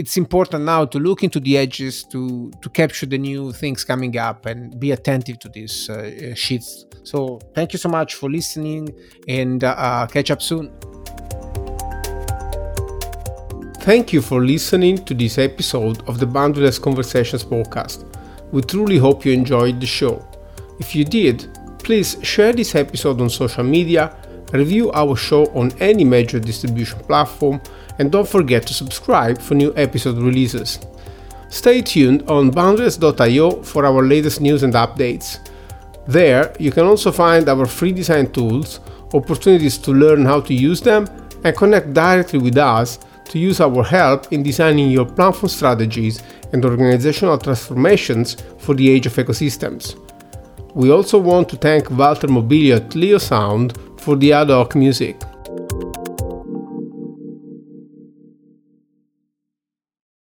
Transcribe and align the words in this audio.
it's 0.00 0.16
important 0.16 0.64
now 0.64 0.84
to 0.92 0.98
look 0.98 1.22
into 1.22 1.38
the 1.46 1.54
edges 1.64 2.04
to 2.04 2.50
to 2.62 2.68
capture 2.70 3.06
the 3.14 3.18
new 3.18 3.52
things 3.52 3.84
coming 3.84 4.16
up 4.28 4.46
and 4.46 4.58
be 4.80 4.90
attentive 4.92 5.38
to 5.38 5.48
these 5.56 5.76
uh, 5.90 5.94
uh 5.94 6.34
sheets 6.34 6.86
so 7.02 7.38
thank 7.54 7.72
you 7.72 7.78
so 7.78 7.88
much 7.88 8.14
for 8.14 8.28
listening 8.30 8.82
and 9.28 9.64
uh, 9.64 9.74
uh, 9.86 10.06
catch 10.06 10.30
up 10.30 10.42
soon. 10.42 10.70
Thank 13.88 14.12
you 14.12 14.20
for 14.20 14.44
listening 14.44 14.96
to 15.06 15.14
this 15.14 15.38
episode 15.38 16.06
of 16.06 16.18
the 16.20 16.26
boundaryless 16.26 16.78
conversations 16.80 17.42
podcast. 17.42 18.04
We 18.52 18.60
truly 18.60 18.98
hope 18.98 19.24
you 19.24 19.32
enjoyed 19.32 19.80
the 19.80 19.86
show. 19.86 20.14
If 20.78 20.94
you 20.94 21.04
did 21.04 21.48
please 21.82 22.16
share 22.22 22.52
this 22.52 22.74
episode 22.74 23.20
on 23.20 23.30
social 23.30 23.64
media 23.64 24.14
review 24.52 24.90
our 24.92 25.16
show 25.16 25.46
on 25.54 25.72
any 25.80 26.04
major 26.04 26.38
distribution 26.38 26.98
platform 27.00 27.60
and 28.00 28.10
don't 28.10 28.26
forget 28.26 28.66
to 28.66 28.72
subscribe 28.72 29.38
for 29.38 29.54
new 29.54 29.74
episode 29.76 30.16
releases. 30.16 30.78
Stay 31.50 31.82
tuned 31.82 32.22
on 32.30 32.50
boundaryless.io 32.50 33.62
for 33.62 33.84
our 33.84 34.02
latest 34.02 34.40
news 34.40 34.62
and 34.62 34.72
updates. 34.72 35.38
There, 36.06 36.50
you 36.58 36.70
can 36.70 36.86
also 36.86 37.12
find 37.12 37.46
our 37.46 37.66
free 37.66 37.92
design 37.92 38.32
tools, 38.32 38.80
opportunities 39.12 39.76
to 39.78 39.92
learn 39.92 40.24
how 40.24 40.40
to 40.40 40.54
use 40.54 40.80
them, 40.80 41.06
and 41.44 41.54
connect 41.54 41.92
directly 41.92 42.38
with 42.38 42.56
us 42.56 42.98
to 43.26 43.38
use 43.38 43.60
our 43.60 43.84
help 43.84 44.32
in 44.32 44.42
designing 44.42 44.90
your 44.90 45.04
platform 45.04 45.50
strategies 45.50 46.22
and 46.54 46.64
organizational 46.64 47.36
transformations 47.36 48.36
for 48.58 48.74
the 48.74 48.88
age 48.88 49.04
of 49.04 49.12
ecosystems. 49.12 49.94
We 50.74 50.90
also 50.90 51.18
want 51.18 51.50
to 51.50 51.56
thank 51.56 51.90
Walter 51.90 52.28
Mobilio 52.28 52.76
at 52.76 52.94
Leo 52.94 53.18
Sound 53.18 53.78
for 53.98 54.16
the 54.16 54.32
ad 54.32 54.48
hoc 54.48 54.74
music. 54.74 55.20